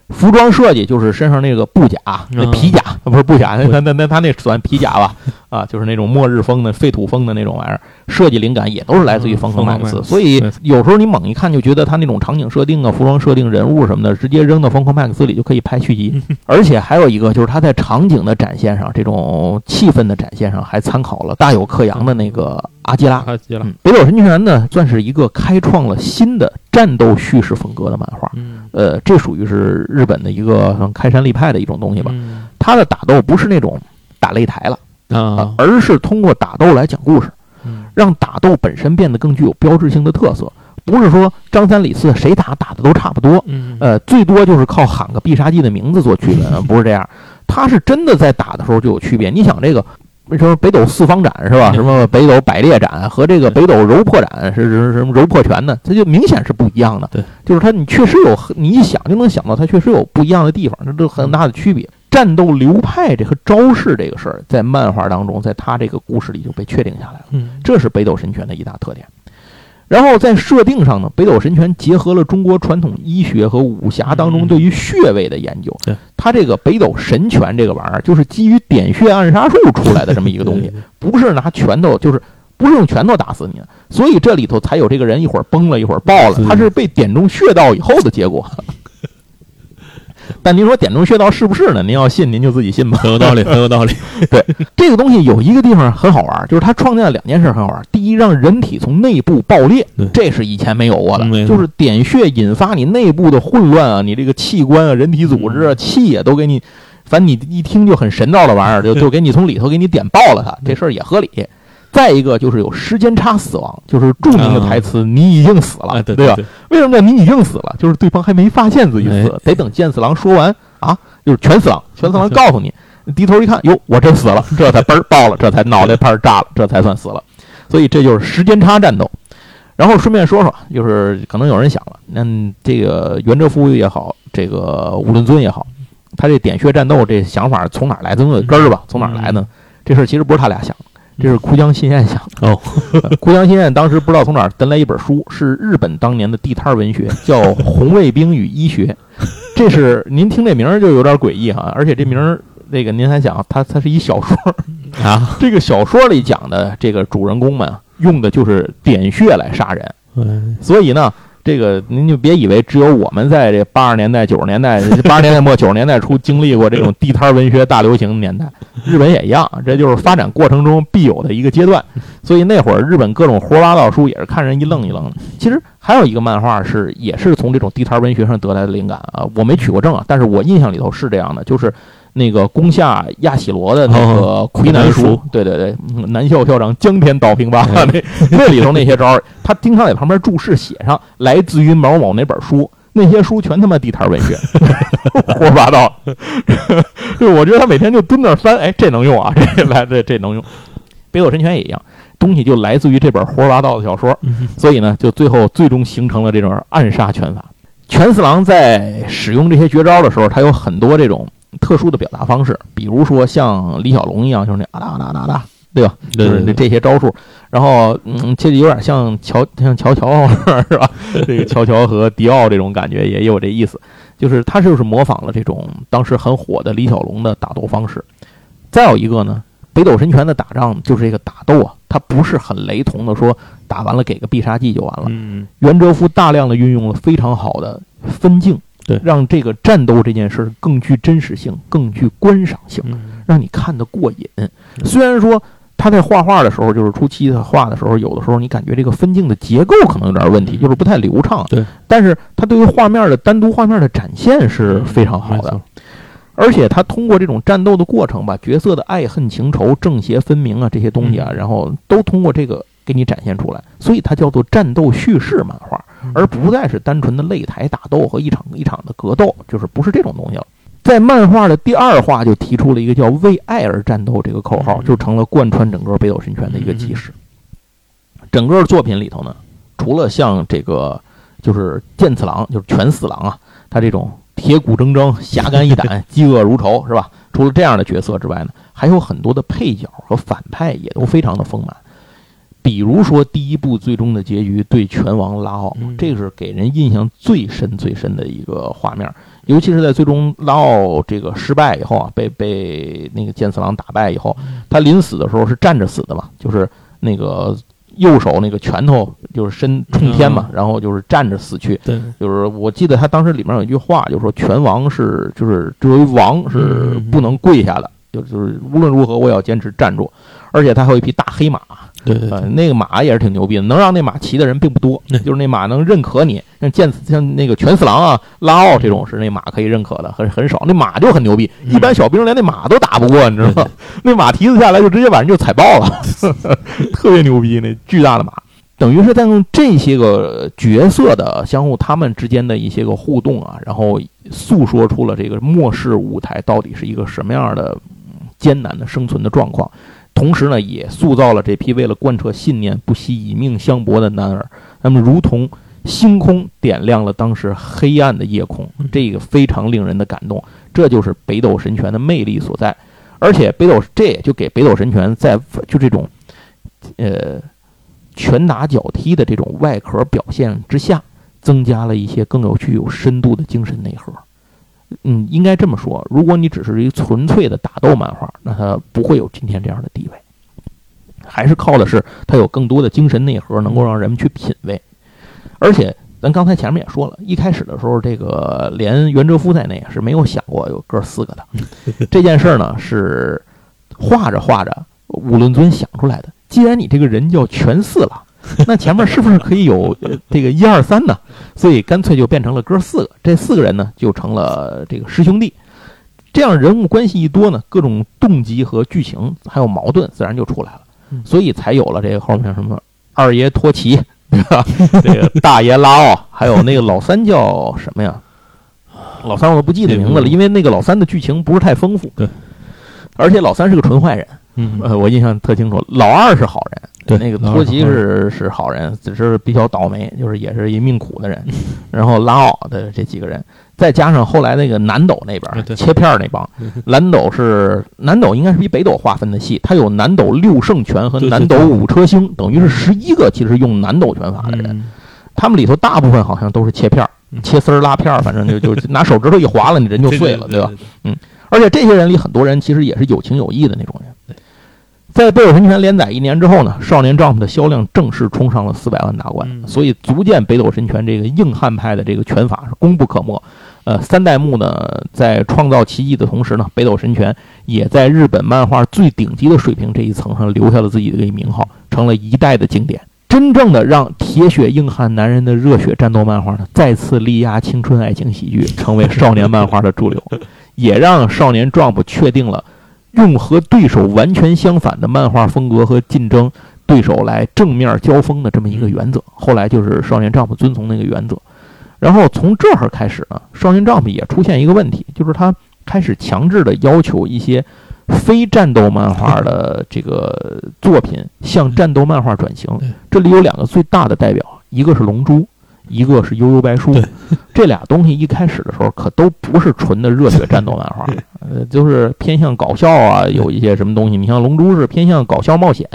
[0.10, 2.00] 服装设计就是身上那个布甲，
[2.32, 5.14] 那皮甲不是布甲，那那那他那算皮甲吧？
[5.50, 10.02] 啊，就是那种末日风的、废土风的那种玩意儿，设计灵感也都是来自于嗯方克麦克斯。
[10.04, 16.22] 所以有时候你猛一看就觉得他那种场景设定啊、服装设定、人物什么的，直接扔到方克麦克斯里就可以拍续集。
[16.46, 23.24] 而且还有一个就是他在场景的展现上，这种气氛的展现上，还参考了大有克洋的那个阿基拉。
[23.26, 23.66] 阿基拉。
[23.66, 28.32] 嗯，北斗神拳呢，算是一个开创了新的战斗叙事风格的漫画。
[28.36, 32.12] 嗯，呃，这属于是日本的一个开山立派的一种东西吧。
[32.14, 33.80] 嗯他的打斗不是那种
[34.20, 34.78] 打擂台了，
[35.18, 37.32] 啊，而是通过打斗来讲故事，嗯
[37.98, 40.52] 让打斗本身变得更具有标志性的特色。
[40.86, 47.10] 不是说张三李四谁打打的都差不多，嗯，呃，最多就是靠喊个必杀技的名字做区别，呃 不是这样。
[47.48, 49.30] 他是真的在打的时候就有区别。
[49.32, 49.84] 你想这个。
[50.30, 51.72] 为什么北斗四方斩是吧？
[51.72, 55.78] 嗯什么北斗百裂斩和这个北斗柔破斩是是是什么柔破拳呢？
[55.82, 57.08] 它就明显是不一样的。
[57.14, 61.90] 对，就是它你确实有，你一想就能想到它确实有不一样的地方，这都很大的区别。
[62.18, 67.26] 战斗流派这和招式这个事儿，在漫画当中，在他这个故事里就被确定下来了。
[67.30, 69.06] 嗯这是北斗神拳的一大特点。
[69.88, 75.72] 然后在设定上呢，北斗神拳结合了中国传统医学和武侠当中嗯对于穴位的研究。
[75.86, 82.20] 对，它这个北斗神拳这个玩意儿，就是基于点穴暗杀术出来的这么一个东西，不是拿拳头，就是
[82.58, 83.68] 不是用拳头打死你的。
[83.92, 88.44] 所以这里头才有这个人一会儿崩了，一会儿爆了，他是被点中穴道以后的结果。
[90.42, 91.84] 但您说点中穴道是不是呢？
[91.84, 92.98] 您要信，您就自己信吧。
[92.98, 93.94] 很有道理， 很有道理。
[94.30, 94.44] 对
[94.76, 97.82] 这个东西有一个地方很好玩，就是它创建了两件事很好玩。
[97.92, 106.62] 第一，让人体从内部爆裂，这是以前没有过的就是点穴引发你内部的混乱啊，你这个器官啊、人体组织啊、嗯气啊都给你，
[107.06, 111.30] 反正你一听就很神道的玩意儿，就就给你从里头给你点爆了它，这事儿也合理。
[111.98, 116.36] 再一个就是有时间差死亡，就是著名的台词“你已经死了”，哎，对吧？
[116.70, 117.76] 为什么叫你已经死了？
[117.80, 120.96] 就是对方还没发现自己死哎，得等剑次郎说完啊，
[121.26, 121.84] 就是全死了。
[121.96, 122.72] 全死郎告诉你，
[123.16, 127.24] 低头一看，哟，我真死了，这才嘣儿爆了，这才脑袋拍儿炸了，这才算死了。
[127.68, 129.10] 所以这就是时间差战斗。
[129.76, 132.24] 然后顺便说说，就是可能有人想了，那
[132.64, 135.66] 这个袁哲夫也好，这个武论尊也好，
[136.16, 138.16] 他这点穴战斗这想法从哪儿来？
[138.16, 138.84] 总有根儿吧？
[138.88, 139.48] 从哪儿来呢？
[139.84, 140.86] 这事儿其实不是他俩想的，
[141.20, 142.48] 这是枯江新彦想的。
[142.48, 142.62] 哦，
[142.94, 148.96] 呃枯江信彦当时不知道从哪儿得来一本书，是日本当年的地摊文学，叫《红卫兵与医学》。
[149.56, 152.40] 这是您听这名儿就有点诡异哈，而且这名儿
[152.70, 154.38] 那个您还想，它它是一小说，
[155.04, 161.14] 啊， 这个小说里讲的这个主人公们啊用的就是点穴来杀人，嗯所以呢。
[161.48, 168.46] 这个您就别以为只有我们在这八十年代、九十年代、 八十年代末、九十年代初经历过这种地摊文学大流行的年代，
[168.86, 171.82] 日本也一样，这就是发展过程中必有的一个阶段。
[172.22, 175.14] 所以那会儿日本各种胡说八道书也是看人一愣一愣的。
[175.40, 181.74] 其实还有一个漫画是也是从这种地摊文学上得来的灵感啊，我没取过证啊，但是我印象里头是这样的，就是
[182.18, 188.04] 那个攻下亚喜罗的那个哦魁南书对对对，嗯南校校长江天倒平吧，哎那
[188.38, 192.70] 那里头那些招儿，他经常在旁边注释写上来自于某某哪本书。
[192.94, 194.36] 那些书全他妈地摊儿文学，
[195.38, 195.94] 胡说八道。
[197.20, 200.44] 就我觉得他每天就蹲那儿翻，哎，这能用啊，这来这这能用。
[201.12, 201.80] 北斗神拳也一样，
[202.18, 207.46] 东西就来自于这本胡说八道的小说，嗯所以呢，就最后最终形成了这种暗杀拳法。
[207.88, 211.28] 全四郎在使用这些绝招的时候，他有很多这种
[211.60, 215.96] 特殊的表达方式，比如说像李小龙一样，就是那啊哒啊哒啊哒啊哒，对吧？
[216.12, 217.14] 就是这这些招数。
[217.50, 220.28] 然后，嗯，其实有点像乔像乔乔
[220.70, 220.90] 是吧？
[221.26, 223.80] 这个乔乔和迪奥这种感觉也有这意思，
[224.18, 228.04] 就是他就是模仿了这种当时很火的李小龙的打斗方式。
[228.70, 229.42] 再有一个呢，
[229.74, 233.36] 北斗神拳的打仗就是这个打斗啊，它不是很雷同的说
[233.68, 235.06] 打完了给个必杀技就完了。
[235.08, 244.28] 嗯袁哲夫大量的运用了非常好的分镜，对让这个战斗这件事儿更具真实性，更具观赏性，嗯让你看得过瘾。
[244.84, 245.44] 虽然说
[245.76, 251.46] 他在画画的时候，就是初期他画的时候，有的时候你感觉这个分镜的结构可能有点问题，就是不太流畅。
[251.50, 255.62] 对，但是他对于画面的单独画面的展现是非常好的。
[256.36, 265.84] 而且他通过这种战斗的过程，把角色的爱恨情仇、正邪分明啊这些东西啊，嗯然后都通过这个给你展现出来，所以它叫做战斗叙事漫画，
[266.16, 270.48] 而不再是单纯的擂台打斗和一场一场的格斗，就是不是这种东西了。
[270.84, 277.12] 在漫画的第二话就提出了一个叫“为爱而战斗”这个口号，嗯就成了贯穿整个北斗神拳的一个基石。
[278.32, 279.36] 整个作品里头呢，
[279.78, 281.00] 除了像这个
[281.42, 283.38] 就是剑次郎，就是拳四郎啊，
[283.70, 287.10] 他这种铁骨铮铮、侠肝义胆、 嫉恶如仇，是吧？
[287.34, 291.76] 除了这样的角色之外呢，还有很多的配角和反派也都非常的丰满。
[292.68, 299.10] 比如说第一部最终的结局对拳王拉奥，嗯这个是给人印象最深最深的一个画面。
[299.46, 304.36] 尤其是在最终拉奥这个失败以后啊，被被那个剑次郎打败以后，
[304.70, 307.56] 他临死的时候是站着死的嘛，就是那个
[307.96, 311.80] 右手那个拳头就是伸冲天嘛，然后就是站着死去。
[311.86, 320.12] 对，就是我记得他当时里面有一句话，就是说拳王是就是作为王是不能跪下的，就就是无论如何我也要坚持站住。
[320.52, 321.62] 而且他还有一匹大黑马，
[322.08, 330.64] 对对呃，那个马也是挺牛逼的，能让那马骑的人并不多，就是那马能认可你，像剑像那个拳四郎啊、拉奥这种是那马可以认可的，很很少。
[330.68, 333.70] 那马就很牛逼，嗯一般小兵连那马都打不过，你知道吗？
[334.04, 336.02] 那马蹄子下来就直接把人就踩爆了，
[336.94, 338.32] 特别牛逼，那巨大的马。
[338.80, 344.00] 等于是在用这些个角色的相互他们之间的一些个互动啊，然后
[344.30, 349.68] 诉说出了这个末世舞台到底是一个什么样的嗯艰难的生存的状况。
[350.18, 354.50] 同时呢，也塑造了这批为了贯彻信念不惜以命相搏的男儿，
[354.82, 355.48] 那么如同
[355.86, 360.44] 星空点亮了当时黑暗的夜空，这个非常令人的感动。
[360.74, 362.76] 这就是北斗神拳的魅力所在，
[363.20, 366.10] 而且北斗这也就给北斗神拳在就这种
[366.96, 367.40] 呃
[368.16, 371.04] 拳打脚踢的这种外壳表现之下，
[371.42, 374.12] 增加了一些更有具有深度的精神内核。
[375.04, 380.07] 嗯，应该这么说，如果你只是一个纯粹的打斗漫画，那它不会有今天这样的地位，
[381.28, 384.82] 还是靠的是它有更多的精神内核，能够让人们去品味。
[385.60, 391.46] 而且，咱刚才前面也说了，一开始的时候，这个连袁哲夫在内是没有想过有哥四个的。
[392.10, 393.42] 这件事儿呢，是
[393.98, 396.30] 画着画着，五论尊想出来的。
[396.50, 398.24] 既然你这个人叫全四了，
[398.68, 401.18] 那前面是不是可以有呃 这个一二三呢？
[401.56, 403.10] 所以干脆就变成了哥四个。
[403.24, 405.54] 这四个人呢，就成了这个师兄弟。
[406.34, 410.87] 这样人物关系一多呢，各种动机和剧情还有矛盾自然就出来了嗯，
[411.24, 412.82] 所以才有了这个后面什么
[413.14, 414.00] 二爷托奇，
[414.30, 414.64] 对吧？
[415.02, 418.20] 这个大爷拉奥， 还有那个老三叫什么呀？
[419.24, 422.12] 老三我都不记得名字了，嗯 因为那个老三的剧情不是太丰富。
[422.16, 422.28] 对，
[423.16, 425.84] 而且老三是个纯坏人，嗯呃，我印象特清楚。
[425.90, 431.44] 老二是好人，对那个托奇是是好人，只是比较倒霉，就是也是一命苦的人。
[431.92, 433.44] 然后拉奥的这几个人，
[433.78, 436.50] 再加上后来那个南斗那边切片那帮，
[436.86, 444.72] 南斗是南斗应该是比北斗划分的细，他有南斗六圣拳和南斗五车星，等于是十一个其实用南斗拳法的人。
[444.72, 444.84] 嗯
[445.40, 447.08] 他们里头大部分好像都是切片
[447.44, 450.72] 切丝儿、拉片儿，反正就就拿手指头一划了，你人就碎了，对吧？？
[451.04, 451.16] 嗯
[451.50, 454.36] 而且这些人里很多人其实也是有情有义的那种人。
[455.14, 463.40] 在《北斗神拳》连载一年之后呢，《少年 Jump》的销量正式冲上了四百万大关，嗯所以足见北斗神拳这个硬汉派的这个拳法是功不可没。
[463.88, 467.34] 呃，三代目呢，在创造奇迹的同时呢，北斗神拳
[467.64, 473.00] 也在日本漫画最顶级的水平这一层上留下了自己的一个名号，成了一代的经典。
[473.30, 480.22] 真正的让铁血硬汉男人的热血战斗漫画呢，再次力压青春爱情喜剧，成为少年漫画的主流，
[480.76, 482.62] 也让少年 Jump 确定了
[483.12, 486.52] 用和对手完全相反的漫画风格和竞争
[486.86, 489.24] 对手来正面交锋的这么一个原则。
[489.34, 491.38] 后来就是少年 Jump 遵从那个原则，
[492.00, 495.54] 然后从这儿开始呢，少年 Jump 也出现一个问题，就是他
[495.86, 497.64] 开始强制的要求一些
[498.08, 502.70] 非战斗漫画的这个作品向战斗漫画转型，
[503.10, 505.40] 这里有两个最大的代表，一个是《龙珠》，
[505.90, 506.94] 一个是《悠悠白书》。
[507.54, 511.08] 这俩东西一开始的时候可都不是纯的热血战斗漫画，
[511.40, 514.16] 呃，就是偏向搞笑啊，有一些什么东西。
[514.16, 515.88] 你像《龙珠》是偏向搞笑冒险，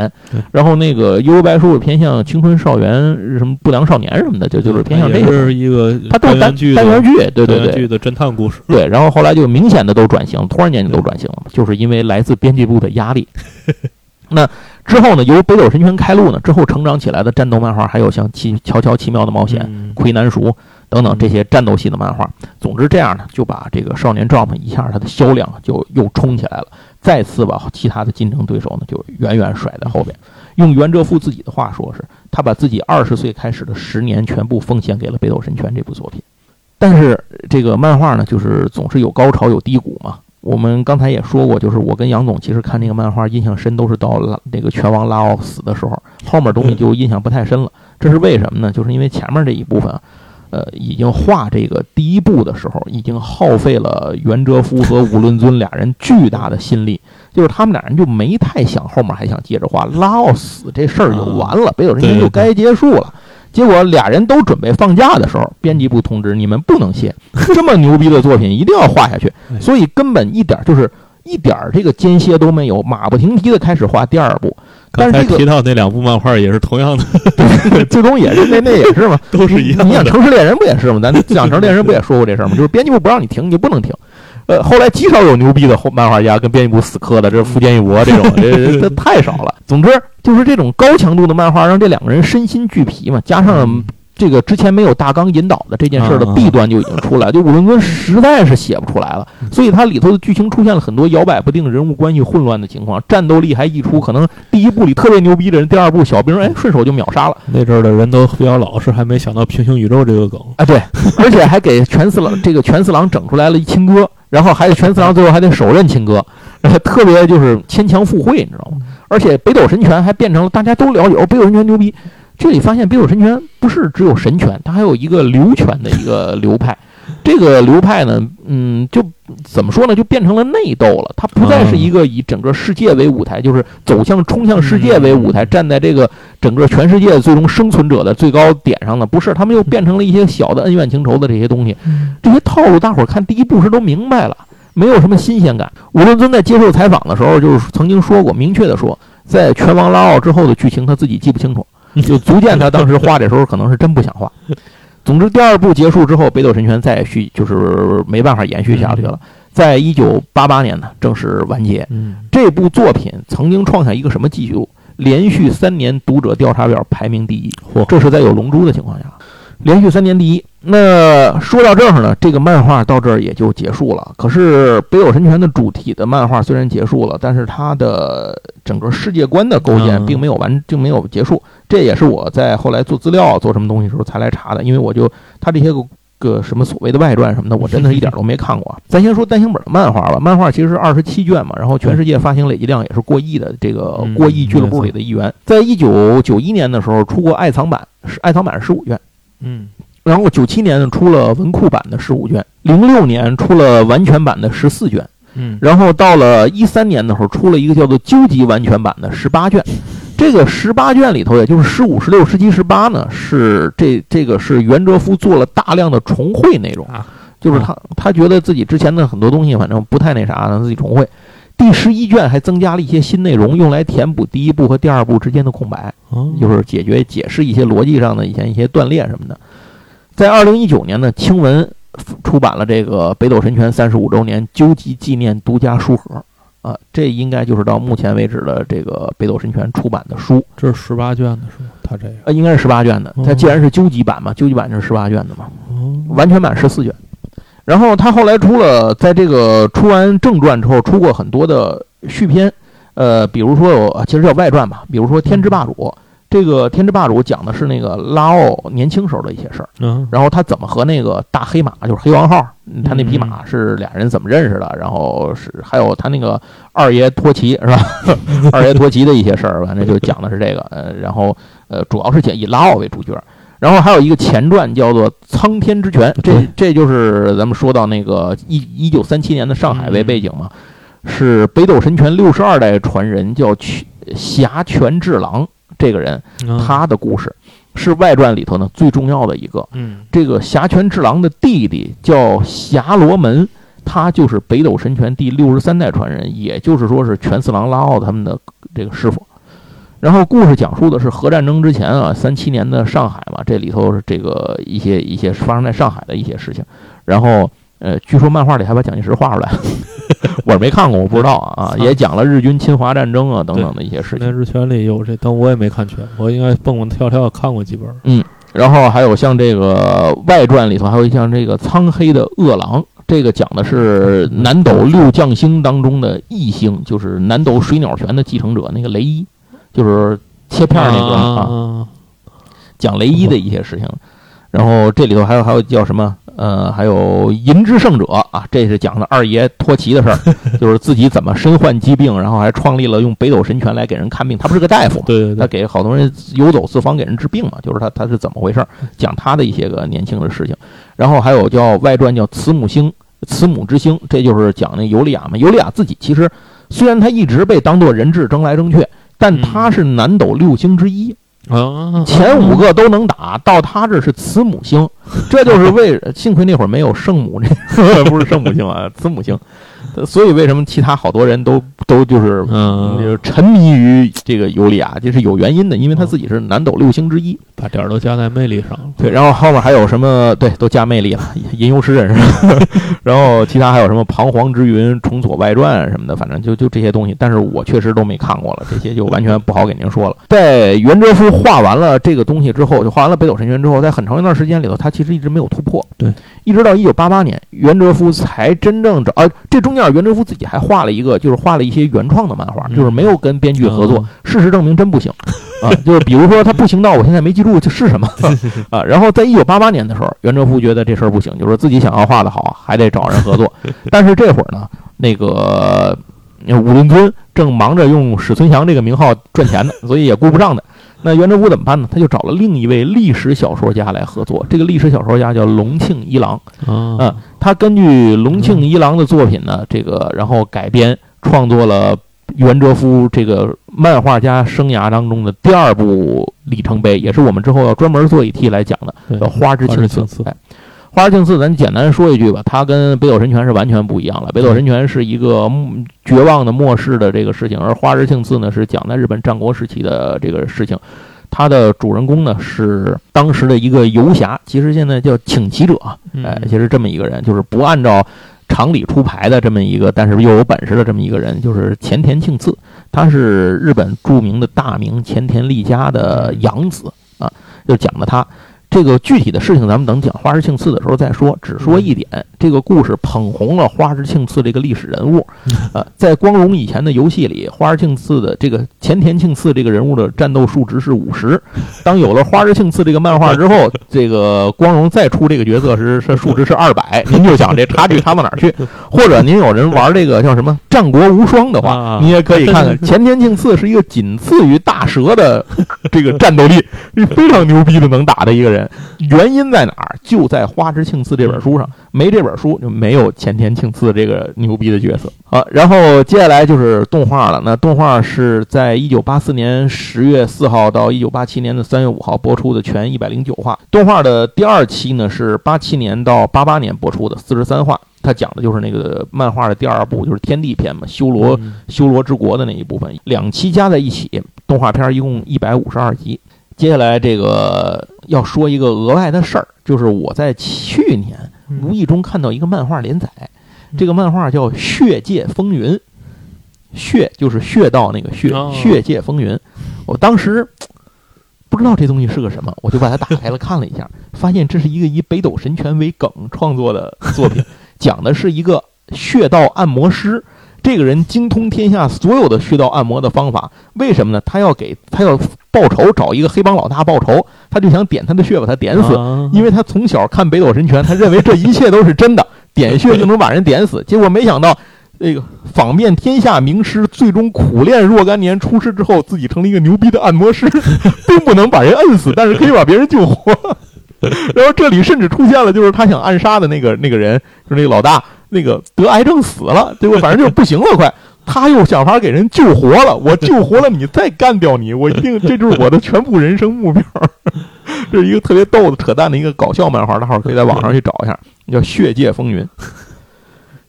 [0.50, 2.92] 然后那个《悠悠白书》是偏向青春少园
[3.38, 5.30] 什么不良少年什么的，就就是偏向这也个。
[5.30, 8.60] 是一个它都是单单元剧单元剧，对对对单元剧的侦探故事。
[8.66, 8.86] 对。
[8.88, 13.28] 然后后来就明显的都转型，突然间就都转型了，就是因为来自编辑部的压力。
[14.32, 14.48] 那
[14.84, 20.54] 之后呢，由北斗神拳开路呢，之后成长起来的战斗漫画还有像奇《乔乔奇妙的冒险》嗯魁南鼠
[20.88, 22.28] 等等嗯这些战斗系的漫画。
[22.60, 26.66] 总之这样呢，就把这个少年 Jump 一下它的销量就又冲起来了，
[27.00, 30.14] 再次把其他的竞争对手呢就远远甩在后边。
[30.56, 36.20] 用袁哲夫自己的话说是，他把自己二十岁开始的十年全部奉献给了《北斗神拳》这部作品。
[36.78, 40.18] 但是这个漫画呢，就是总是有高潮有低谷嘛。
[40.42, 47.70] 我们刚才也说过，就是我跟杨总其实看那个漫画印象深，都是到拉那个拳王拉奥死的时候，后面东西就印象不太深了。
[48.00, 48.72] 这是为什么呢？
[48.72, 50.00] 就是因为前面这一部分啊，
[50.50, 57.00] 呃，已经画这个第一部的时候，已经耗费了袁哲夫和武论尊俩人巨大的心力，
[57.32, 63.14] 就是他们俩人就没太想后面还想接着画，拉奥死这事儿就完了，北斗神拳就该结束了。
[63.52, 67.14] 结果俩人都准备放假的时候，编辑部通知你们不能歇，
[67.54, 70.90] 这么牛逼的作品一定要画下去，所以根本一点儿就是
[71.24, 74.56] 一点儿这个间歇都没有，马不停蹄的开始画第二部。
[74.94, 77.04] 但是这个刚才提到那两部漫画也是同样的，
[77.86, 80.04] 最终也是那那也是嘛， 都是一样你想《。
[80.06, 81.00] 城市猎人》不也是吗？
[81.02, 82.54] 咱讲《城市猎人》不也说过这事儿吗？
[82.54, 83.90] 就是编辑部不让你停，你就不能停。
[84.46, 89.54] 呃，后来极少有牛逼的后漫画家跟编辑部死磕的，这是福建一博这种，这 这太少了。
[89.66, 89.90] 总之，
[90.22, 93.82] 就是这种高强度的漫画，让这两个人身心俱疲嘛，加上
[94.14, 107.36] 这个之前没有大纲引导的这件事的弊端就已经出来，就五伦尊实在是写不出来了，所以它里头的剧情出现了很多摇摆不定、人物关系混乱的情况，战斗力还溢出，可能第一部里特别牛逼的人，第二部小兵哎顺手就秒杀了。
[107.46, 110.38] 那阵儿的人都比较老实，还没想到平行宇宙这个梗。
[110.56, 110.80] 啊，对，
[111.16, 116.24] 而且还给全四郎这个全四郎整出来了一亲哥，然后还得全四郎最后还得手刃亲哥，
[116.62, 118.78] 然后特别就是牵强附会，你知道吗？
[119.08, 121.94] 而且北斗神拳还变成了大家都了解，哦，北斗神拳牛逼。
[122.38, 126.74] 这里发现北斗神拳不是只有神拳，它还有一个流拳的一个流派。
[127.24, 129.02] 这个流派呢，嗯，就
[129.44, 131.12] 怎么说呢，就变成了内斗了。
[131.16, 136.10] 它不再是一个以整个世界为舞台，就是走向冲向世界为舞台，站在这个
[136.40, 139.32] 整个全世界最终生存者的最高点上的，不是。
[139.34, 141.76] 他们又变成了一些小的恩怨情仇的这些东西，
[142.22, 144.36] 这些套路大伙儿看第一部时都明白了，
[144.74, 145.70] 没有什么新鲜感。
[145.92, 151.66] 吴论尊在接受采访的时候，就是曾经说过，明确的说，在拳王拉奥之后的剧情他自己记不清楚，
[152.02, 154.30] 就足见他当时画的时候可能是真不想画。
[155.04, 159.18] 总之，第二部结束之后，北斗神拳再续就是没办法延续下去了。
[159.52, 161.86] 在一九八八年呢，正式完结。
[161.90, 164.68] 嗯，这部作品曾经创下一个什么记录？
[164.96, 169.04] 连续三年读者调查表排名第一，嚯这是在有《龙珠》的情况下，
[169.58, 170.44] 连续三年第一。
[170.64, 174.12] 那说到这儿呢，这个漫画到这儿也就结束了。
[174.16, 181.42] 可是北斗神拳的主体的漫画虽然结束了，但是它的整个世界观的构建嗯并没有完，并没有结束。
[181.68, 185.10] 这也是我在后来做资料、做什么东西的时候才来查的，因为我就
[185.40, 185.84] 它这些个。
[186.22, 188.78] 个什么所谓的外传什么的，我真的是一点都没看过啊。
[188.86, 195.34] 咱先说单行本的漫画吧，漫画其实是二十七卷嘛，然后全世界发行累计量也是过亿的，这个嗯过亿俱乐部里的一员。
[195.44, 198.96] 在一九九一年的时候出过爱藏版，是爱藏版是十五卷，
[199.40, 199.66] 嗯，
[200.04, 209.62] 然后九七年呢出了文库版的十五卷，零六年出了完全版的十四卷，嗯，然后到了一三年的时候出了一个叫做究极完全版的十八卷。
[210.16, 217.04] 这个十八卷里头，也就是十五、十六、十七、十八呢，是这这个是袁哲夫做了大量的重绘内容啊，
[217.40, 221.08] 就是他他觉得自己之前的很多东西反正不太那啥，让自己重绘。
[221.56, 225.92] 第十一卷还增加了一些新内容，用来填补第一部和第二部之间的空白。
[226.10, 229.38] 哦就是解决解释一些逻辑上的以前一些断裂什么的。
[230.14, 231.68] 在二零一九年呢，青文
[232.22, 236.24] 出版了这个《北斗神拳》三十五周年究极纪念独家书盒，
[236.62, 241.70] 啊，这应该就是到目前为止的这个《北斗神拳》出版的书，这是十八卷的是吗？
[241.82, 243.14] 他这个，呃，应该是十八卷的。
[243.24, 246.94] 它哦既然是究极版嘛，究极版就是十八卷的嘛，哦，完全版十四卷。
[247.64, 252.52] 然后他后来出了，在这个出完正传之后，出过很多的续篇，
[252.94, 255.72] 呃，比如说有，其实叫外传吧，比如说《天之霸主》。
[256.32, 262.82] 这个《天之霸主》讲的是那个拉奥年轻时候的一些事儿，嗯，然后他怎么和那个大黑马，就是黑王号，嗯。
[262.82, 266.40] 他那匹马是俩人怎么认识的，然后是还有他那个
[266.72, 267.78] 二爷托奇是吧？
[268.50, 271.36] 二爷托奇的一些事儿，反正就讲的是这个，呃，然后
[271.68, 273.12] 呃，主要是讲以拉奥为主角，
[273.60, 280.48] 然后还有一个前传叫做《苍天之拳》，这这就是咱们说到那个一一九三七年的上海为背景嘛。
[281.04, 285.46] 是北斗神拳六十二代传人，叫拳侠拳治郎
[285.82, 287.34] 这个人，嗯他的故事
[287.74, 289.68] 是外传里头呢最重要的一个。
[289.72, 293.48] 嗯这个侠拳之狼的弟弟叫侠罗门，
[293.84, 298.38] 他就是北斗神拳第六十三代传人，也就是说是拳四郎拉奥他们的
[298.72, 299.26] 这个师傅。
[299.98, 306.64] 然后故事讲述的是核战争之前啊，三七年的上海嘛，这里头是这个一些一些发生在上海的一些事情。
[307.04, 307.50] 然后
[307.82, 309.52] 呃，据说漫画里还把蒋介石画出来，
[310.46, 314.30] 我是没看过，我不知道啊啊， 也讲了日军侵华战争啊等等的一些事情那。
[314.30, 317.88] 日全里有这，但我也没看全，我应该蹦蹦跳跳看过几本。
[318.04, 318.22] 嗯
[318.52, 329.26] 然后还有像这个外传里头，还有像这个苍黑的恶狼，这个讲的是南斗六将星当中的异星，就是南斗水鸟拳的继承者那个雷伊，
[329.72, 330.20] 就是
[330.50, 331.88] 切片那个啊，啊，
[332.78, 333.88] 讲雷伊的一些事情。
[334.52, 340.16] 然后这里头还有还有叫什么呃，还有银之圣者啊，这是讲的二爷托奇的事儿，
[340.60, 344.36] 就是自己怎么身患疾病，然后还创立了用北斗神拳来给人看病。
[344.38, 350.54] 他不是个大夫，对对对，他给好多人游走四方给人治病嘛，就是他他是怎么回事儿，讲他的一些个年轻的事情。
[350.96, 352.92] 然后还有叫外传叫慈母星，
[353.26, 355.36] 慈母之星，这就是讲那尤利亚嘛。
[355.36, 356.30] 尤利亚自己其实
[356.70, 358.86] 虽然他一直被当做人质争来争去，
[359.16, 361.14] 但他是南斗六星之一，
[361.48, 364.88] 啊，前五个都能打，到他这是慈母星，
[365.28, 367.40] 这就是为幸亏那会儿没有圣母
[367.74, 369.38] 这 不是圣母星啊， 慈母星。
[370.06, 377.38] 所以为什么其他好多人都都就是嗯，就是沉迷于这个尤里亚，这是有原因的，因为他自己是南斗六星之一。
[377.54, 378.80] 把点儿都加在魅力上了。
[378.96, 380.34] 对，然后后面还有什么？
[380.36, 381.22] 对，都加魅力了，
[381.56, 382.66] 吟游诗人是吧？
[383.04, 387.14] 然后其他还有什么彷徨之云、重左外传什么的，反正就就这些东西。
[387.16, 390.16] 但是我确实都没看过了，这些就完全不好给您说了。
[390.28, 395.84] 在袁哲夫画完了这个东西之后，就画完了北斗神拳之后，在很长一段时间里头，他其实一直没有突破。
[395.96, 396.12] 对，
[396.44, 403.98] 一直到一九八八年，袁哲夫才真正找啊，这中间袁哲夫自己还画了一个，就是画了一些原创的漫画，就是没有跟编剧合作。
[403.98, 405.12] 嗯事实证明真不行
[405.62, 405.68] 啊！
[405.84, 408.08] 就是比如说他不行到我现在没记住这是什么
[408.70, 408.82] 啊。
[408.82, 413.52] 然后在一九八八年的时候，袁哲夫觉得这事儿不行，就说自己想要画的好，还得找人合作。
[413.90, 414.66] 但是这会儿呢，
[414.96, 415.96] 那个
[416.46, 420.64] 呃武论尊正忙着用史存祥这个名号赚钱呢，所以也顾不上的。
[421.02, 421.88] 那袁哲夫怎么办呢？
[421.90, 424.46] 他就找了另一位历史小说家来合作。
[424.48, 431.96] 这个历史小说家叫龙庆一郎，啊嗯，他根据龙庆一郎的作品呢，这个然后改编创作了
[432.36, 440.22] 袁哲夫这个漫画家生涯当中的第二部里程碑，也是我们之后要专门做一期来讲的，对叫《花之花之庆次庆次》。
[440.26, 440.36] 哎，
[440.94, 444.28] 花之庆次，咱简单说一句吧，它跟北斗神拳是完全不一样了。
[444.34, 450.78] 北斗神拳是一个嗯绝望的末世的这个事情，而花之庆次呢是讲在日本战国时期的这个事情。
[451.30, 455.78] 它的主人公呢是当时的一个游侠，其实现在叫请骑者，
[456.12, 458.06] 嗯哎，其实这么一个人，就是不按照
[458.50, 462.54] 常理出牌的这么一个，但是又有本事的这么一个人，就是前田庆次，
[462.92, 467.32] 他是日本著名的大名前田利家的养子啊，
[467.66, 468.26] 就讲的他。
[468.72, 471.36] 这个具体的事情，咱们等讲花之庆次的时候再说。
[471.42, 472.06] 只说一点，
[472.38, 475.24] 这个故事捧红了花之庆次这个历史人物。
[475.74, 481.40] 呃，在光荣以前的游戏里，花之庆次的这个前田庆次这个人物的战斗数值是五十。
[481.84, 487.04] 当有了花之庆次这个漫画之后， 这个光荣再出这个角色时，是数值是二百。
[487.10, 488.54] 您就想这差距差到哪儿去？
[488.90, 495.44] 或者您有人玩这个叫什么《战国无双》的话啊，你也可以看看前田庆次是一个仅次于大蛇的
[495.90, 496.54] 这个战斗力
[497.14, 498.61] 非常牛逼的能打的一个人。
[499.10, 499.96] 原因在哪儿？
[500.02, 505.10] 就在《花之庆次》这本书上，没这本书就没有前田庆次这个牛逼的角色。
[505.24, 507.40] 好，然后接下来就是动画了。
[507.44, 513.58] 那动画是在一九八四年十月四号到一九八七年的三月五号播出的，全一百零九话。
[513.70, 517.80] 动画的第二期呢是八七年到八八年播出的，四十三话。
[518.04, 524.10] 它讲的就是那个漫画的第二部，就是天地篇嘛，修罗嗯修罗之国的那一部分，两期加在一起，
[524.44, 526.18] 动画片一共一百五十二集。
[526.56, 531.32] 接下来这个要说一个额外的事儿，就是我在去年
[531.62, 533.08] 无意中看到一个漫画连载，
[533.76, 535.74] 这个漫画叫《血界风云》，
[536.74, 539.38] 血就是穴道那个血，哦血界风云。
[539.86, 540.46] 我当时
[541.48, 547.44] 不知道这东西是个什么，我就把它打开了看了一下， 发现这是一个以北斗神拳为梗创作的作品，
[547.78, 550.24] 讲的是一个穴道按摩师。
[550.62, 554.20] 这个人精通天下所有的穴道按摩的方法，为什么呢？
[554.24, 555.18] 他要给他要
[555.50, 558.94] 报仇，找一个黑帮老大报仇，他就想点他的穴，把他点死。
[558.94, 563.82] 啊因为他从小看北斗神拳，他认为这一切都是真的，点穴就能把人点死。
[563.88, 564.56] 结果没想到，
[565.00, 570.48] 这个访遍天下名师，最终苦练若干年，出师之后自己成了一个牛逼的按摩师，
[571.08, 573.32] 并不能把人摁死，但是可以把别人救活。
[574.34, 578.02] 然后这里甚至出现了，就是他想暗杀的那个那个人，就是那个老大。
[578.32, 580.92] 那个得癌症死了，结果反正就是不行了，快。
[581.24, 586.82] 他又想法给人救活了，我救活了你，再干掉你，我一定这就是我的全部人生目标。
[587.92, 591.16] 这是一个特别逗的、扯淡的一个搞笑漫画，大伙儿可以在网上去找一下，
[591.46, 592.42] 叫《血界风云》。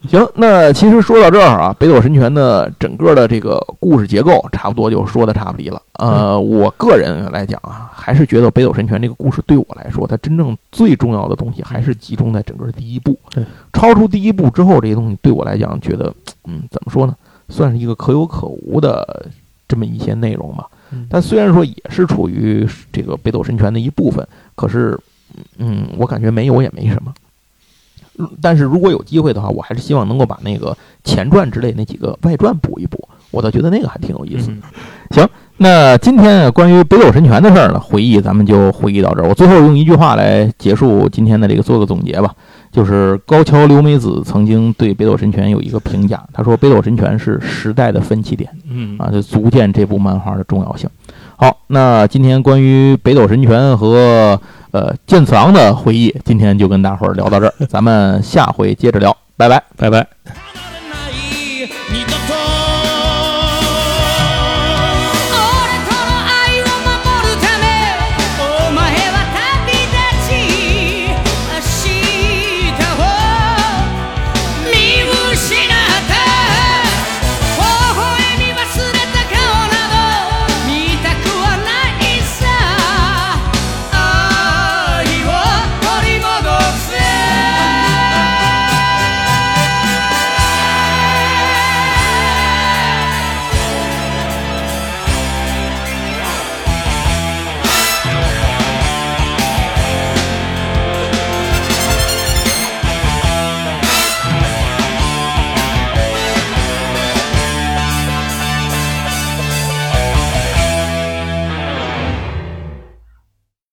[0.08, 5.80] 行，那其实说到这儿啊，《北斗神拳》的整个的这个故事结构差不多就说的差不离了。
[5.94, 13.18] 呃，我个人来讲啊，还是觉得《北斗神拳》这个故事对我来说，它真正最重要的东西还是集中在整个第一部。
[13.30, 16.12] 对，超出第一部之后，这些东西对我来讲，觉得
[16.44, 17.16] 嗯，怎么说呢？
[17.48, 19.26] 算是一个可有可无的
[19.66, 20.66] 这么一些内容吧。
[21.08, 24.98] 但虽然说也是处于这个《北斗神拳》的一部分，可是
[25.58, 27.12] 嗯，我感觉没有也没什么。
[28.40, 34.52] 但是如果有机会的话，我还是希望能够把那个前传之类那几个外传补一补，我倒觉得那个还挺有意思。
[35.10, 39.28] 行，那今天关于北斗神拳的事儿呢，回忆咱们就回忆到这儿。
[39.28, 42.34] 我最后用一句话来结束今天的这个做个总结吧，
[42.72, 50.88] 就是高桥留美子曾经对北斗神拳有一个评价，他说北斗神拳是时代的分歧点，嗯啊，就足见这部漫画的重要性。
[51.36, 59.62] 好那今天关于北斗神拳和呃剑次郎的回忆今天就跟大伙儿聊到这儿咱们下回接着聊拜拜。
[59.76, 60.06] 拜拜。